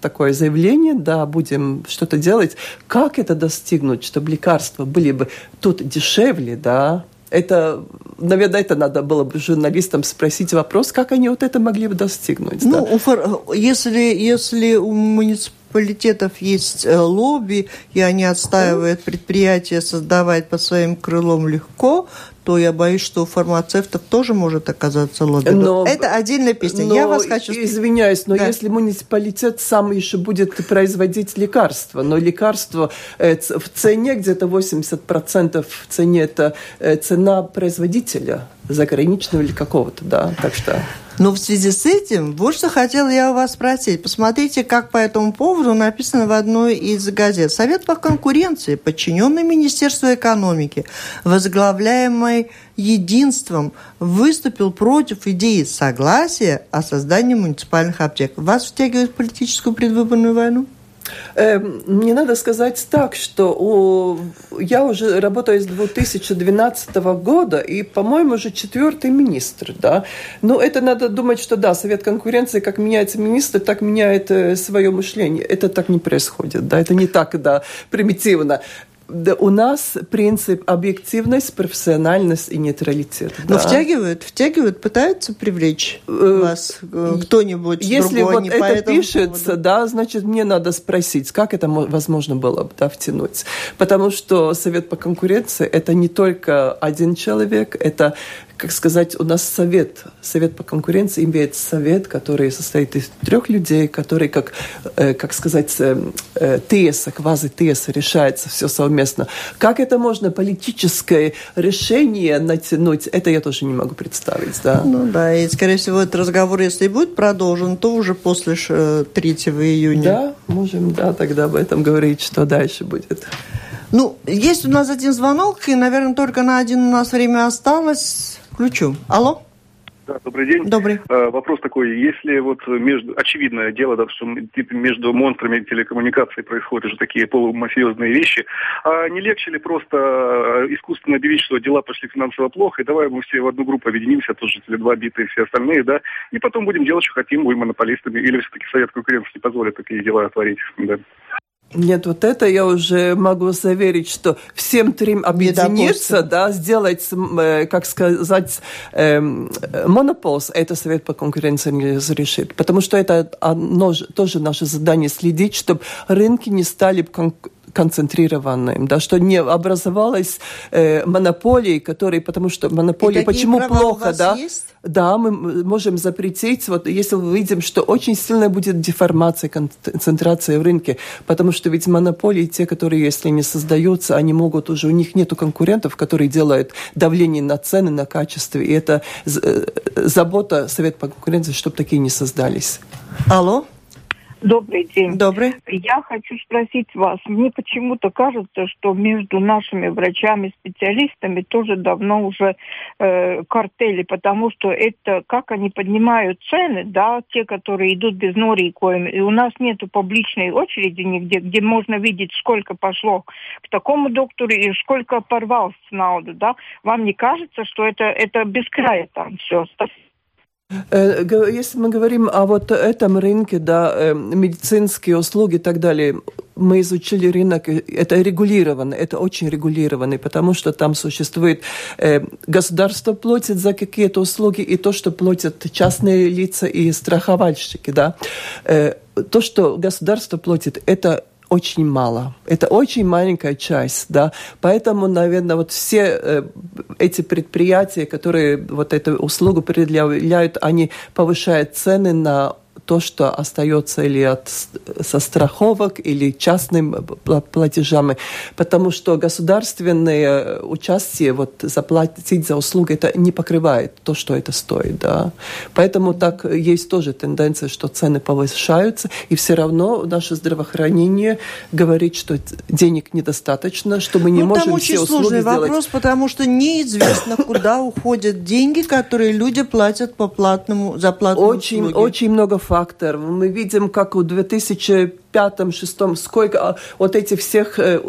такое 0.00 0.32
заявление, 0.32 0.94
да, 0.94 1.26
будем 1.26 1.84
что-то 1.88 2.18
делать. 2.18 2.56
Как 2.86 3.18
это 3.18 3.34
достигнуть, 3.34 4.04
чтобы 4.04 4.30
лекарства 4.30 4.84
были 4.84 5.12
бы 5.12 5.28
тут 5.60 5.86
дешевле, 5.88 6.56
да, 6.56 7.04
это, 7.30 7.84
наверное, 8.18 8.60
это 8.60 8.74
надо 8.74 9.02
было 9.02 9.24
бы 9.24 9.38
журналистам 9.38 10.02
спросить 10.02 10.52
вопрос, 10.52 10.92
как 10.92 11.12
они 11.12 11.28
вот 11.28 11.42
это 11.42 11.60
могли 11.60 11.86
бы 11.88 11.94
достигнуть. 11.94 12.64
Ну, 12.64 12.98
да? 13.06 13.54
если, 13.54 13.98
если 13.98 14.76
у 14.76 14.92
муниципалитетов 14.92 16.38
есть 16.40 16.86
э, 16.86 16.98
лобби, 16.98 17.68
и 17.92 18.00
они 18.00 18.24
отстаивают 18.24 19.02
предприятия, 19.02 19.80
создавать 19.80 20.48
под 20.48 20.62
своим 20.62 20.96
крылом 20.96 21.48
легко, 21.48 22.08
то 22.48 22.56
я 22.56 22.72
боюсь, 22.72 23.02
что 23.02 23.24
у 23.24 23.26
фармацевтов 23.26 24.00
тоже 24.08 24.32
может 24.32 24.70
оказаться 24.70 25.26
лобби. 25.26 25.50
Но, 25.50 25.84
это 25.86 26.14
отдельная 26.14 26.54
песня. 26.54 26.86
Но, 26.86 26.94
я 26.94 27.06
вас 27.06 27.26
хочу... 27.26 27.52
Извиняюсь, 27.52 28.26
но 28.26 28.38
да. 28.38 28.46
если 28.46 28.68
муниципалитет 28.68 29.60
сам 29.60 29.92
еще 29.92 30.16
будет 30.16 30.56
производить 30.66 31.36
лекарства, 31.36 32.00
но 32.00 32.16
лекарство 32.16 32.90
э, 33.18 33.36
в 33.36 33.68
цене 33.68 34.14
где-то 34.14 34.46
80% 34.46 35.62
в 35.62 35.94
цене 35.94 36.22
это 36.22 36.54
э, 36.78 36.96
цена 36.96 37.42
производителя 37.42 38.48
заграничного 38.68 39.42
или 39.42 39.52
какого-то, 39.52 40.04
да, 40.04 40.34
так 40.40 40.54
что... 40.54 40.82
Но 41.18 41.32
в 41.32 41.38
связи 41.38 41.72
с 41.72 41.84
этим, 41.84 42.36
вот 42.36 42.54
что 42.54 42.68
хотела 42.68 43.08
я 43.08 43.32
у 43.32 43.34
вас 43.34 43.54
спросить. 43.54 44.04
Посмотрите, 44.04 44.62
как 44.62 44.90
по 44.90 44.98
этому 44.98 45.32
поводу 45.32 45.74
написано 45.74 46.28
в 46.28 46.32
одной 46.32 46.76
из 46.76 47.08
газет. 47.10 47.50
Совет 47.50 47.84
по 47.84 47.96
конкуренции, 47.96 48.76
подчиненный 48.76 49.42
Министерству 49.42 50.14
экономики, 50.14 50.84
возглавляемый 51.24 52.52
единством, 52.76 53.72
выступил 53.98 54.70
против 54.70 55.26
идеи 55.26 55.64
согласия 55.64 56.62
о 56.70 56.82
создании 56.82 57.34
муниципальных 57.34 58.00
аптек. 58.00 58.34
Вас 58.36 58.66
втягивают 58.66 59.10
в 59.10 59.14
политическую 59.14 59.74
предвыборную 59.74 60.34
войну? 60.34 60.66
Эм, 61.34 61.82
мне 61.86 62.14
надо 62.14 62.34
сказать 62.34 62.86
так, 62.90 63.14
что 63.14 63.52
у... 63.52 64.18
я 64.60 64.84
уже 64.84 65.20
работаю 65.20 65.60
с 65.60 65.66
2012 65.66 66.96
года, 66.96 67.58
и, 67.58 67.82
по-моему, 67.82 68.34
уже 68.34 68.50
четвертый 68.50 69.10
министр, 69.10 69.74
да. 69.78 70.04
Но 70.42 70.60
это 70.60 70.80
надо 70.80 71.08
думать, 71.08 71.40
что 71.40 71.56
да, 71.56 71.74
Совет 71.74 72.02
конкуренции, 72.02 72.60
как 72.60 72.78
меняется 72.78 73.18
министр, 73.18 73.60
так 73.60 73.80
меняет 73.80 74.30
э, 74.30 74.56
свое 74.56 74.90
мышление. 74.90 75.44
Это 75.44 75.68
так 75.68 75.88
не 75.88 75.98
происходит, 75.98 76.68
да, 76.68 76.80
это 76.80 76.94
не 76.94 77.06
так, 77.06 77.40
да, 77.40 77.62
примитивно 77.90 78.60
у 79.08 79.50
нас 79.50 79.94
принцип 80.10 80.62
объективность, 80.66 81.54
профессиональность 81.54 82.50
и 82.50 82.58
нейтралитет. 82.58 83.32
Но 83.44 83.54
да. 83.54 83.58
втягивают, 83.58 84.22
втягивают, 84.22 84.80
пытаются 84.80 85.32
привлечь 85.32 86.02
э, 86.06 86.40
вас 86.42 86.78
э, 86.82 87.16
кто-нибудь. 87.22 87.82
Если 87.82 88.20
другой, 88.20 88.34
вот 88.42 88.48
это 88.48 88.82
пишется, 88.82 89.44
поводу. 89.44 89.62
да, 89.62 89.86
значит 89.86 90.24
мне 90.24 90.44
надо 90.44 90.72
спросить, 90.72 91.32
как 91.32 91.54
это 91.54 91.68
возможно 91.68 92.36
было 92.36 92.64
бы 92.64 92.70
да, 92.78 92.88
втянуть, 92.88 93.44
потому 93.78 94.10
что 94.10 94.52
совет 94.54 94.88
по 94.88 94.96
конкуренции 94.96 95.66
это 95.66 95.94
не 95.94 96.08
только 96.08 96.72
один 96.72 97.14
человек, 97.14 97.76
это 97.80 98.14
как 98.58 98.72
сказать, 98.72 99.18
у 99.18 99.24
нас 99.24 99.42
совет, 99.44 100.02
совет 100.20 100.56
по 100.56 100.64
конкуренции 100.64 101.24
имеет 101.24 101.54
совет, 101.54 102.08
который 102.08 102.50
состоит 102.50 102.96
из 102.96 103.08
трех 103.24 103.48
людей, 103.48 103.86
который, 103.86 104.28
как, 104.28 104.52
э, 104.96 105.14
как 105.14 105.32
сказать, 105.32 105.74
э, 105.78 105.96
э, 106.34 106.58
ТЭСа, 106.58 107.12
квази-ТЭСа, 107.12 107.92
решается 107.92 108.48
все 108.48 108.66
совместно. 108.66 109.28
Как 109.58 109.78
это 109.78 109.96
можно 109.96 110.32
политическое 110.32 111.34
решение 111.54 112.40
натянуть, 112.40 113.06
это 113.06 113.30
я 113.30 113.40
тоже 113.40 113.64
не 113.64 113.74
могу 113.74 113.94
представить. 113.94 114.60
Да? 114.64 114.82
Ну 114.84 115.06
да, 115.06 115.32
и, 115.32 115.48
скорее 115.48 115.76
всего, 115.76 116.00
этот 116.00 116.16
разговор, 116.16 116.60
если 116.60 116.88
будет 116.88 117.14
продолжен, 117.14 117.76
то 117.76 117.94
уже 117.94 118.14
после 118.14 118.56
3 118.56 119.04
июня. 119.14 120.02
Да, 120.02 120.34
можем, 120.48 120.92
да, 120.92 121.12
тогда 121.12 121.44
об 121.44 121.54
этом 121.54 121.84
говорить, 121.84 122.20
что 122.20 122.44
дальше 122.44 122.84
будет. 122.84 123.24
Ну, 123.92 124.18
есть 124.26 124.66
у 124.66 124.68
нас 124.68 124.90
один 124.90 125.12
звонок, 125.12 125.68
и, 125.68 125.74
наверное, 125.76 126.14
только 126.14 126.42
на 126.42 126.58
один 126.58 126.80
у 126.80 126.90
нас 126.90 127.12
время 127.12 127.46
осталось 127.46 128.37
включу. 128.58 128.96
Алло? 129.08 129.42
Да, 130.08 130.18
добрый 130.24 130.46
день. 130.46 130.64
Добрый. 130.64 130.98
Э, 131.10 131.28
вопрос 131.28 131.60
такой, 131.60 132.00
если 132.00 132.38
вот 132.38 132.66
между, 132.66 133.12
очевидное 133.14 133.72
дело, 133.72 133.94
да, 133.94 134.08
что 134.08 134.24
между 134.24 135.12
монстрами 135.12 135.60
телекоммуникаций 135.60 136.42
происходят 136.42 136.86
уже 136.86 136.96
такие 136.96 137.26
полумафиозные 137.26 138.12
вещи, 138.12 138.44
а 138.84 139.08
не 139.10 139.20
легче 139.20 139.50
ли 139.50 139.58
просто 139.58 139.96
э, 139.96 140.74
искусственно 140.74 141.16
объявить, 141.16 141.42
что 141.42 141.58
дела 141.58 141.82
пошли 141.82 142.08
финансово 142.08 142.48
плохо, 142.48 142.82
и 142.82 142.86
давай 142.86 143.08
мы 143.08 143.20
все 143.20 143.40
в 143.40 143.46
одну 143.46 143.64
группу 143.64 143.90
объединимся, 143.90 144.34
тут 144.34 144.50
же 144.50 144.60
два 144.66 144.96
биты 144.96 145.24
и 145.24 145.26
все 145.26 145.44
остальные, 145.44 145.84
да, 145.84 146.00
и 146.32 146.38
потом 146.38 146.64
будем 146.64 146.86
делать, 146.86 147.04
что 147.04 147.14
хотим, 147.14 147.44
будем 147.44 147.58
монополистами, 147.58 148.18
или 148.18 148.40
все-таки 148.40 148.64
Совет 148.72 148.90
конкуренции 148.90 149.32
не 149.34 149.40
позволит 149.40 149.76
такие 149.76 150.02
дела 150.02 150.28
творить, 150.30 150.58
да. 150.78 150.98
Нет, 151.74 152.06
вот 152.06 152.24
это 152.24 152.46
я 152.46 152.64
уже 152.64 153.14
могу 153.14 153.52
заверить, 153.52 154.08
что 154.08 154.38
всем 154.54 154.92
трем 154.92 155.22
объединиться, 155.24 156.22
да, 156.22 156.50
сделать, 156.50 157.06
э, 157.12 157.66
как 157.66 157.84
сказать, 157.84 158.60
эм, 158.92 159.50
монополс, 159.86 160.50
это 160.54 160.74
Совет 160.74 161.04
по 161.04 161.12
конкуренции 161.12 161.70
не 161.70 161.96
разрешит. 161.96 162.54
Потому 162.54 162.80
что 162.80 162.96
это 162.96 163.30
оно, 163.40 163.92
тоже 164.14 164.40
наше 164.40 164.64
задание 164.64 165.10
следить, 165.10 165.54
чтобы 165.54 165.80
рынки 166.06 166.48
не 166.48 166.62
стали 166.62 167.02
концентрированным, 167.72 168.86
да, 168.86 169.00
что 169.00 169.18
не 169.18 169.36
образовалась 169.36 170.40
э, 170.70 171.04
монополии, 171.06 171.78
которые, 171.78 172.20
потому 172.20 172.48
что 172.48 172.68
монополии, 172.68 173.24
почему 173.24 173.60
плохо, 173.68 174.12
да? 174.12 174.34
Есть? 174.34 174.66
Да, 174.82 175.18
мы 175.18 175.30
можем 175.64 175.98
запретить, 175.98 176.68
вот 176.68 176.86
если 176.86 177.16
мы 177.16 177.36
видим, 177.36 177.60
что 177.60 177.82
очень 177.82 178.14
сильная 178.14 178.48
будет 178.48 178.80
деформация, 178.80 179.50
концентрация 179.50 180.58
в 180.58 180.62
рынке, 180.62 180.98
потому 181.26 181.52
что 181.52 181.68
ведь 181.68 181.86
монополии, 181.86 182.46
те, 182.46 182.64
которые, 182.64 183.02
если 183.02 183.28
не 183.30 183.42
создаются, 183.42 184.16
они 184.16 184.32
могут 184.32 184.70
уже, 184.70 184.86
у 184.86 184.90
них 184.90 185.14
нету 185.14 185.36
конкурентов, 185.36 185.96
которые 185.96 186.28
делают 186.28 186.72
давление 186.94 187.42
на 187.42 187.58
цены, 187.58 187.90
на 187.90 188.06
качество, 188.06 188.58
и 188.58 188.72
это 188.72 189.02
э, 189.26 189.64
забота 189.96 190.68
Совет 190.68 190.96
по 190.96 191.08
конкуренции, 191.08 191.52
чтобы 191.52 191.76
такие 191.76 191.98
не 191.98 192.10
создались. 192.10 192.80
Алло? 193.30 193.64
Добрый 194.42 194.84
день. 194.84 195.18
Добрый. 195.18 195.54
Я 195.66 196.00
хочу 196.02 196.36
спросить 196.38 196.94
вас. 196.94 197.18
Мне 197.26 197.50
почему-то 197.50 198.10
кажется, 198.10 198.66
что 198.68 198.92
между 198.92 199.40
нашими 199.40 199.88
врачами, 199.88 200.52
специалистами 200.60 201.42
тоже 201.42 201.76
давно 201.76 202.24
уже 202.24 202.54
э, 203.00 203.42
картели, 203.44 204.04
потому 204.04 204.50
что 204.50 204.70
это 204.70 205.22
как 205.26 205.50
они 205.50 205.70
поднимают 205.70 206.40
цены, 206.48 206.84
да, 206.84 207.20
те, 207.30 207.44
которые 207.44 207.94
идут 207.94 208.14
без 208.14 208.36
нори 208.36 208.68
и 208.68 209.20
у 209.20 209.30
нас 209.30 209.52
нету 209.58 209.88
публичной 209.88 210.50
очереди 210.50 211.00
нигде, 211.00 211.40
где 211.40 211.60
можно 211.60 211.96
видеть, 211.96 212.32
сколько 212.34 212.74
пошло 212.74 213.24
к 213.62 213.68
такому 213.70 214.08
доктору 214.10 214.50
и 214.50 214.72
сколько 214.74 215.20
порвал 215.20 215.72
с 215.88 215.90
науду, 215.90 216.34
да. 216.34 216.54
Вам 216.84 217.04
не 217.04 217.12
кажется, 217.12 217.64
что 217.64 217.84
это, 217.84 218.04
это 218.04 218.44
без 218.44 218.68
края 218.68 219.08
там 219.12 219.36
все? 219.38 219.64
Спасибо. 219.74 220.07
Э, 220.90 221.24
если 221.50 221.78
мы 221.78 221.88
говорим 221.88 222.28
о 222.30 222.44
вот 222.44 222.70
этом 222.70 223.18
рынке, 223.18 223.58
да, 223.58 223.90
э, 223.94 224.14
медицинские 224.14 225.16
услуги 225.16 225.54
и 225.54 225.58
так 225.58 225.80
далее, 225.80 226.20
мы 226.56 226.80
изучили 226.80 227.28
рынок, 227.28 227.68
это 227.68 228.20
регулировано, 228.20 228.94
это 228.94 229.18
очень 229.18 229.48
регулированный, 229.48 230.18
потому 230.18 230.54
что 230.54 230.72
там 230.72 230.94
существует 230.94 231.62
э, 231.96 232.20
государство 232.46 233.14
платит 233.14 233.58
за 233.58 233.72
какие-то 233.72 234.20
услуги 234.20 234.60
и 234.60 234.76
то, 234.76 234.92
что 234.92 235.10
платят 235.10 235.64
частные 235.72 236.28
лица 236.28 236.66
и 236.66 236.92
страховальщики, 236.92 237.90
да. 237.90 238.16
то, 239.30 239.40
что 239.40 239.76
государство 239.78 240.36
платит, 240.36 240.82
это 240.86 241.24
очень 241.48 241.86
мало. 241.86 242.34
Это 242.46 242.66
очень 242.66 243.06
маленькая 243.06 243.54
часть, 243.54 244.06
да. 244.08 244.32
Поэтому, 244.60 245.06
наверное, 245.06 245.56
вот 245.56 245.70
все 245.70 246.18
э, 246.22 246.42
эти 246.98 247.22
предприятия, 247.22 248.06
которые 248.06 248.56
вот 248.56 248.92
эту 248.92 249.16
услугу 249.16 249.62
предъявляют, 249.62 250.58
они 250.60 250.90
повышают 251.14 251.76
цены 251.76 252.12
на 252.12 252.56
то, 252.88 253.00
что 253.00 253.30
остается 253.30 254.02
или 254.02 254.22
от, 254.22 254.50
со 255.02 255.18
страховок, 255.20 256.00
или 256.06 256.30
частным 256.30 256.94
платежами, 257.52 258.16
потому 258.56 258.90
что 258.90 259.18
государственное 259.18 260.60
участие, 260.62 261.34
вот 261.34 261.52
заплатить 261.60 262.46
за 262.48 262.56
услугу, 262.56 262.94
это 262.94 263.12
не 263.14 263.30
покрывает 263.30 263.92
то, 264.02 264.14
что 264.14 264.34
это 264.34 264.52
стоит, 264.52 265.00
да. 265.00 265.32
Поэтому 265.74 266.14
так 266.14 266.46
есть 266.46 266.88
тоже 266.88 267.12
тенденция, 267.12 267.68
что 267.68 267.88
цены 267.88 268.20
повышаются, 268.20 269.10
и 269.28 269.34
все 269.34 269.52
равно 269.52 270.04
наше 270.04 270.34
здравоохранение 270.34 271.38
говорит, 271.72 272.14
что 272.14 272.38
денег 272.70 273.12
недостаточно, 273.12 274.00
что 274.00 274.18
мы 274.18 274.30
не 274.30 274.40
ну, 274.40 274.46
можем 274.46 274.64
там 274.64 274.72
очень 274.72 274.94
все 274.94 275.04
услуги 275.04 275.20
сложный 275.20 275.40
сделать. 275.42 275.60
вопрос, 275.60 275.86
потому 275.88 276.28
что 276.28 276.46
неизвестно, 276.46 277.36
куда 277.36 277.82
уходят 277.82 278.44
деньги, 278.44 278.80
которые 278.80 279.32
люди 279.32 279.62
платят 279.62 280.14
по 280.14 280.26
платному, 280.26 280.96
за 280.96 281.12
платные 281.12 281.46
очень, 281.46 281.82
услуги. 281.82 281.94
Очень 281.98 282.30
много 282.30 282.56
фактов 282.56 282.77
факторов. 282.78 283.20
Мы 283.20 283.48
видим, 283.48 283.88
как 283.88 284.14
у 284.14 284.22
2005-2006 284.22 286.16
сколько 286.16 286.58
а, 286.68 286.76
вот 286.98 287.16
этих 287.16 287.40
всех 287.40 287.78
э, 287.78 288.00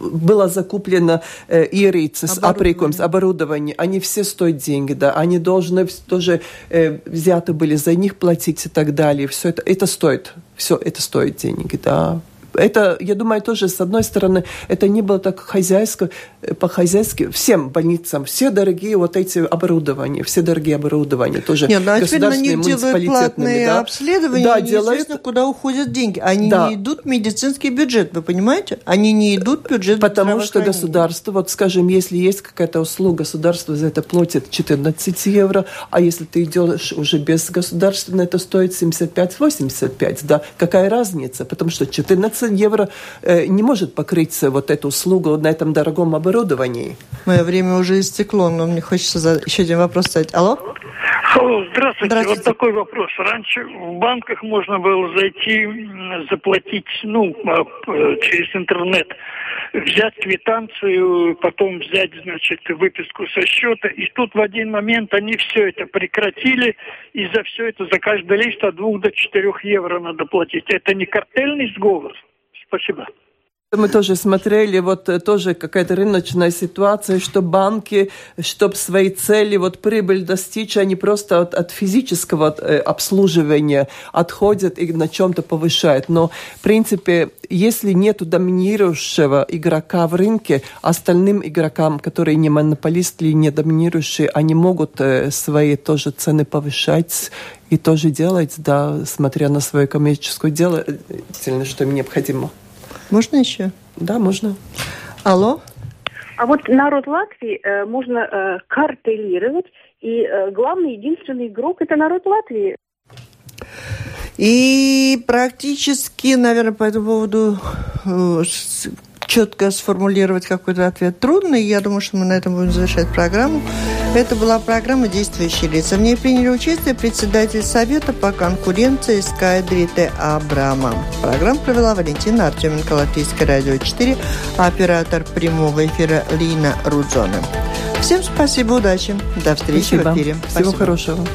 было 0.00 0.48
закуплено 0.48 1.20
э, 1.48 1.66
ирицы 1.72 2.26
с 2.26 2.38
априком, 2.38 2.92
с 2.92 3.00
оборудованием. 3.00 3.74
Они 3.78 3.98
все 3.98 4.22
стоят 4.24 4.58
деньги, 4.58 4.92
да. 4.94 5.12
Они 5.12 5.38
должны 5.38 5.86
тоже 5.86 6.40
э, 6.70 6.98
взяты 7.06 7.52
были 7.52 7.76
за 7.76 7.94
них 7.96 8.14
платить 8.14 8.66
и 8.66 8.68
так 8.68 8.94
далее. 8.94 9.26
Все 9.26 9.48
это, 9.48 9.62
это 9.66 9.86
стоит 9.86 10.34
все 10.56 10.76
это 10.76 11.02
стоит 11.02 11.36
денег, 11.36 11.80
да 11.82 12.20
это, 12.56 12.96
я 13.00 13.14
думаю, 13.14 13.42
тоже, 13.42 13.68
с 13.68 13.80
одной 13.80 14.02
стороны, 14.02 14.44
это 14.68 14.88
не 14.88 15.02
было 15.02 15.18
так 15.18 15.40
хозяйско, 15.40 16.10
э, 16.42 16.54
по-хозяйски. 16.54 17.28
Всем 17.30 17.68
больницам, 17.70 18.24
все 18.24 18.50
дорогие 18.50 18.96
вот 18.96 19.16
эти 19.16 19.38
оборудования, 19.38 20.22
все 20.22 20.42
дорогие 20.42 20.76
оборудования 20.76 21.40
тоже 21.40 21.68
Нет, 21.68 21.82
ну, 21.84 21.92
а 21.92 22.00
теперь 22.00 22.20
на 22.20 22.36
них 22.36 22.60
делают 22.62 23.06
платные 23.06 23.66
да? 23.66 23.80
обследования, 23.80 24.44
да, 24.44 24.60
делают... 24.60 25.08
куда 25.22 25.46
уходят 25.46 25.92
деньги. 25.92 26.20
Они 26.20 26.50
да. 26.50 26.68
не 26.68 26.74
идут 26.74 27.02
в 27.04 27.06
медицинский 27.06 27.70
бюджет, 27.70 28.14
вы 28.14 28.22
понимаете? 28.22 28.78
Они 28.84 29.12
не 29.12 29.36
идут 29.36 29.66
в 29.66 29.70
бюджет 29.70 30.00
Потому 30.00 30.40
что 30.40 30.60
государство, 30.60 31.32
вот 31.32 31.50
скажем, 31.50 31.88
если 31.88 32.16
есть 32.16 32.42
какая-то 32.42 32.80
услуга, 32.80 33.16
государство 33.18 33.74
за 33.74 33.86
это 33.86 34.02
платит 34.02 34.50
14 34.50 35.26
евро, 35.26 35.64
а 35.90 36.00
если 36.00 36.24
ты 36.24 36.44
идешь 36.44 36.92
уже 36.92 37.18
без 37.18 37.50
государства, 37.50 38.20
это 38.20 38.38
стоит 38.38 38.72
75-85, 38.72 40.20
да? 40.22 40.42
Какая 40.56 40.88
разница? 40.88 41.44
Потому 41.44 41.70
что 41.70 41.86
14 41.86 42.45
20 42.46 42.60
евро 42.60 42.88
э, 43.22 43.46
не 43.46 43.62
может 43.62 43.94
покрыть 43.94 44.42
вот 44.42 44.70
эту 44.70 44.88
услугу 44.88 45.36
на 45.36 45.48
этом 45.48 45.72
дорогом 45.72 46.14
оборудовании. 46.14 46.96
Мое 47.26 47.42
время 47.42 47.76
уже 47.76 48.00
истекло, 48.00 48.50
но 48.50 48.66
мне 48.66 48.80
хочется 48.80 49.18
за... 49.18 49.40
еще 49.44 49.62
один 49.62 49.78
вопрос 49.78 50.06
задать. 50.06 50.34
Алло? 50.34 50.58
Алло, 51.34 51.64
здравствуйте. 51.70 52.06
здравствуйте. 52.06 52.42
Вот 52.42 52.44
такой 52.44 52.72
вопрос. 52.72 53.10
Раньше 53.18 53.64
в 53.64 53.98
банках 53.98 54.42
можно 54.42 54.78
было 54.78 55.16
зайти, 55.18 55.66
заплатить, 56.30 56.86
ну, 57.02 57.34
а, 57.46 57.64
через 58.22 58.54
интернет, 58.54 59.08
взять 59.72 60.14
квитанцию, 60.16 61.36
потом 61.36 61.78
взять, 61.78 62.10
значит, 62.22 62.60
выписку 62.68 63.26
со 63.28 63.42
счета. 63.46 63.88
И 63.88 64.06
тут 64.14 64.34
в 64.34 64.40
один 64.40 64.70
момент 64.70 65.12
они 65.12 65.36
все 65.36 65.68
это 65.68 65.86
прекратили, 65.86 66.76
и 67.12 67.26
за 67.26 67.42
все 67.42 67.68
это, 67.68 67.84
за 67.84 67.98
каждый 67.98 68.38
лист 68.38 68.62
от 68.64 68.76
двух 68.76 69.00
до 69.00 69.10
четырех 69.12 69.62
евро 69.64 70.00
надо 70.00 70.24
платить. 70.24 70.64
Это 70.68 70.94
не 70.94 71.06
картельный 71.06 71.72
сговор? 71.76 72.12
Спасибо. 72.68 73.06
Мы 73.76 73.88
тоже 73.88 74.16
смотрели, 74.16 74.78
вот 74.78 75.08
э, 75.08 75.20
тоже 75.20 75.54
какая-то 75.54 75.96
рыночная 75.96 76.50
ситуация, 76.50 77.20
что 77.20 77.42
банки, 77.42 78.10
чтобы 78.40 78.74
свои 78.74 79.10
цели, 79.10 79.56
вот 79.56 79.80
прибыль 79.80 80.24
достичь, 80.24 80.78
они 80.78 80.96
просто 80.96 81.40
от, 81.40 81.54
от 81.54 81.70
физического 81.70 82.54
э, 82.58 82.78
обслуживания 82.78 83.88
отходят 84.12 84.78
и 84.78 84.92
на 84.92 85.08
чем-то 85.08 85.42
повышают. 85.42 86.08
Но, 86.08 86.30
в 86.56 86.60
принципе, 86.62 87.28
если 87.50 87.92
нет 87.92 88.26
доминирующего 88.26 89.46
игрока 89.48 90.06
в 90.06 90.14
рынке, 90.14 90.62
остальным 90.80 91.46
игрокам, 91.46 91.98
которые 91.98 92.36
не 92.36 92.48
монополисты 92.48 93.26
или 93.26 93.32
не 93.34 93.50
доминирующие, 93.50 94.30
они 94.30 94.54
могут 94.54 95.00
э, 95.00 95.30
свои 95.30 95.76
тоже 95.76 96.12
цены 96.12 96.46
повышать 96.46 97.30
и 97.68 97.76
тоже 97.76 98.10
делать, 98.10 98.54
да, 98.56 99.04
смотря 99.04 99.48
на 99.48 99.60
свое 99.60 99.86
коммерческое 99.86 100.50
дело, 100.50 100.84
что 101.64 101.84
им 101.84 101.94
необходимо. 101.94 102.50
Можно 103.10 103.36
еще? 103.36 103.70
Да, 103.96 104.18
можно. 104.18 104.56
Алло? 105.24 105.60
А 106.36 106.46
вот 106.46 106.68
народ 106.68 107.06
Латвии 107.06 107.60
э, 107.62 107.84
можно 107.86 108.18
э, 108.18 108.58
картелировать, 108.68 109.66
и 110.00 110.22
э, 110.22 110.50
главный, 110.50 110.94
единственный 110.94 111.48
игрок– 111.48 111.78
это 111.80 111.96
народ 111.96 112.26
Латвии. 112.26 112.76
И 114.36 115.24
практически, 115.26 116.34
наверное, 116.34 116.72
по 116.72 116.84
этому 116.84 117.06
поводу 117.06 117.58
э, 118.04 118.42
четко 119.26 119.70
сформулировать 119.70 120.46
какой-то 120.46 120.86
ответ 120.86 121.18
трудно, 121.20 121.56
и 121.56 121.64
я 121.64 121.80
думаю, 121.80 122.00
что 122.00 122.16
мы 122.16 122.24
на 122.24 122.34
этом 122.34 122.54
будем 122.54 122.72
завершать 122.72 123.08
программу. 123.12 123.62
Это 124.14 124.34
была 124.36 124.58
программа 124.58 125.08
«Действующие 125.08 125.70
лица». 125.70 125.96
В 125.96 126.00
ней 126.00 126.16
приняли 126.16 126.48
участие 126.48 126.94
председатель 126.94 127.62
Совета 127.62 128.12
по 128.12 128.32
конкуренции 128.32 129.20
Скайдриты 129.20 130.10
Абрама. 130.18 130.94
Программу 131.20 131.60
провела 131.60 131.94
Валентина 131.94 132.46
Артеменко, 132.46 132.94
Латвийское 132.94 133.46
радио 133.46 133.76
4, 133.76 134.16
оператор 134.56 135.24
прямого 135.34 135.84
эфира 135.84 136.24
Лина 136.38 136.74
Рудзона. 136.84 137.42
Всем 138.00 138.22
спасибо, 138.22 138.74
удачи. 138.74 139.14
До 139.44 139.54
встречи 139.54 139.86
спасибо. 139.86 140.10
в 140.10 140.14
эфире. 140.14 140.36
Всего 140.48 140.70
спасибо. 140.70 140.78
хорошего. 140.78 141.26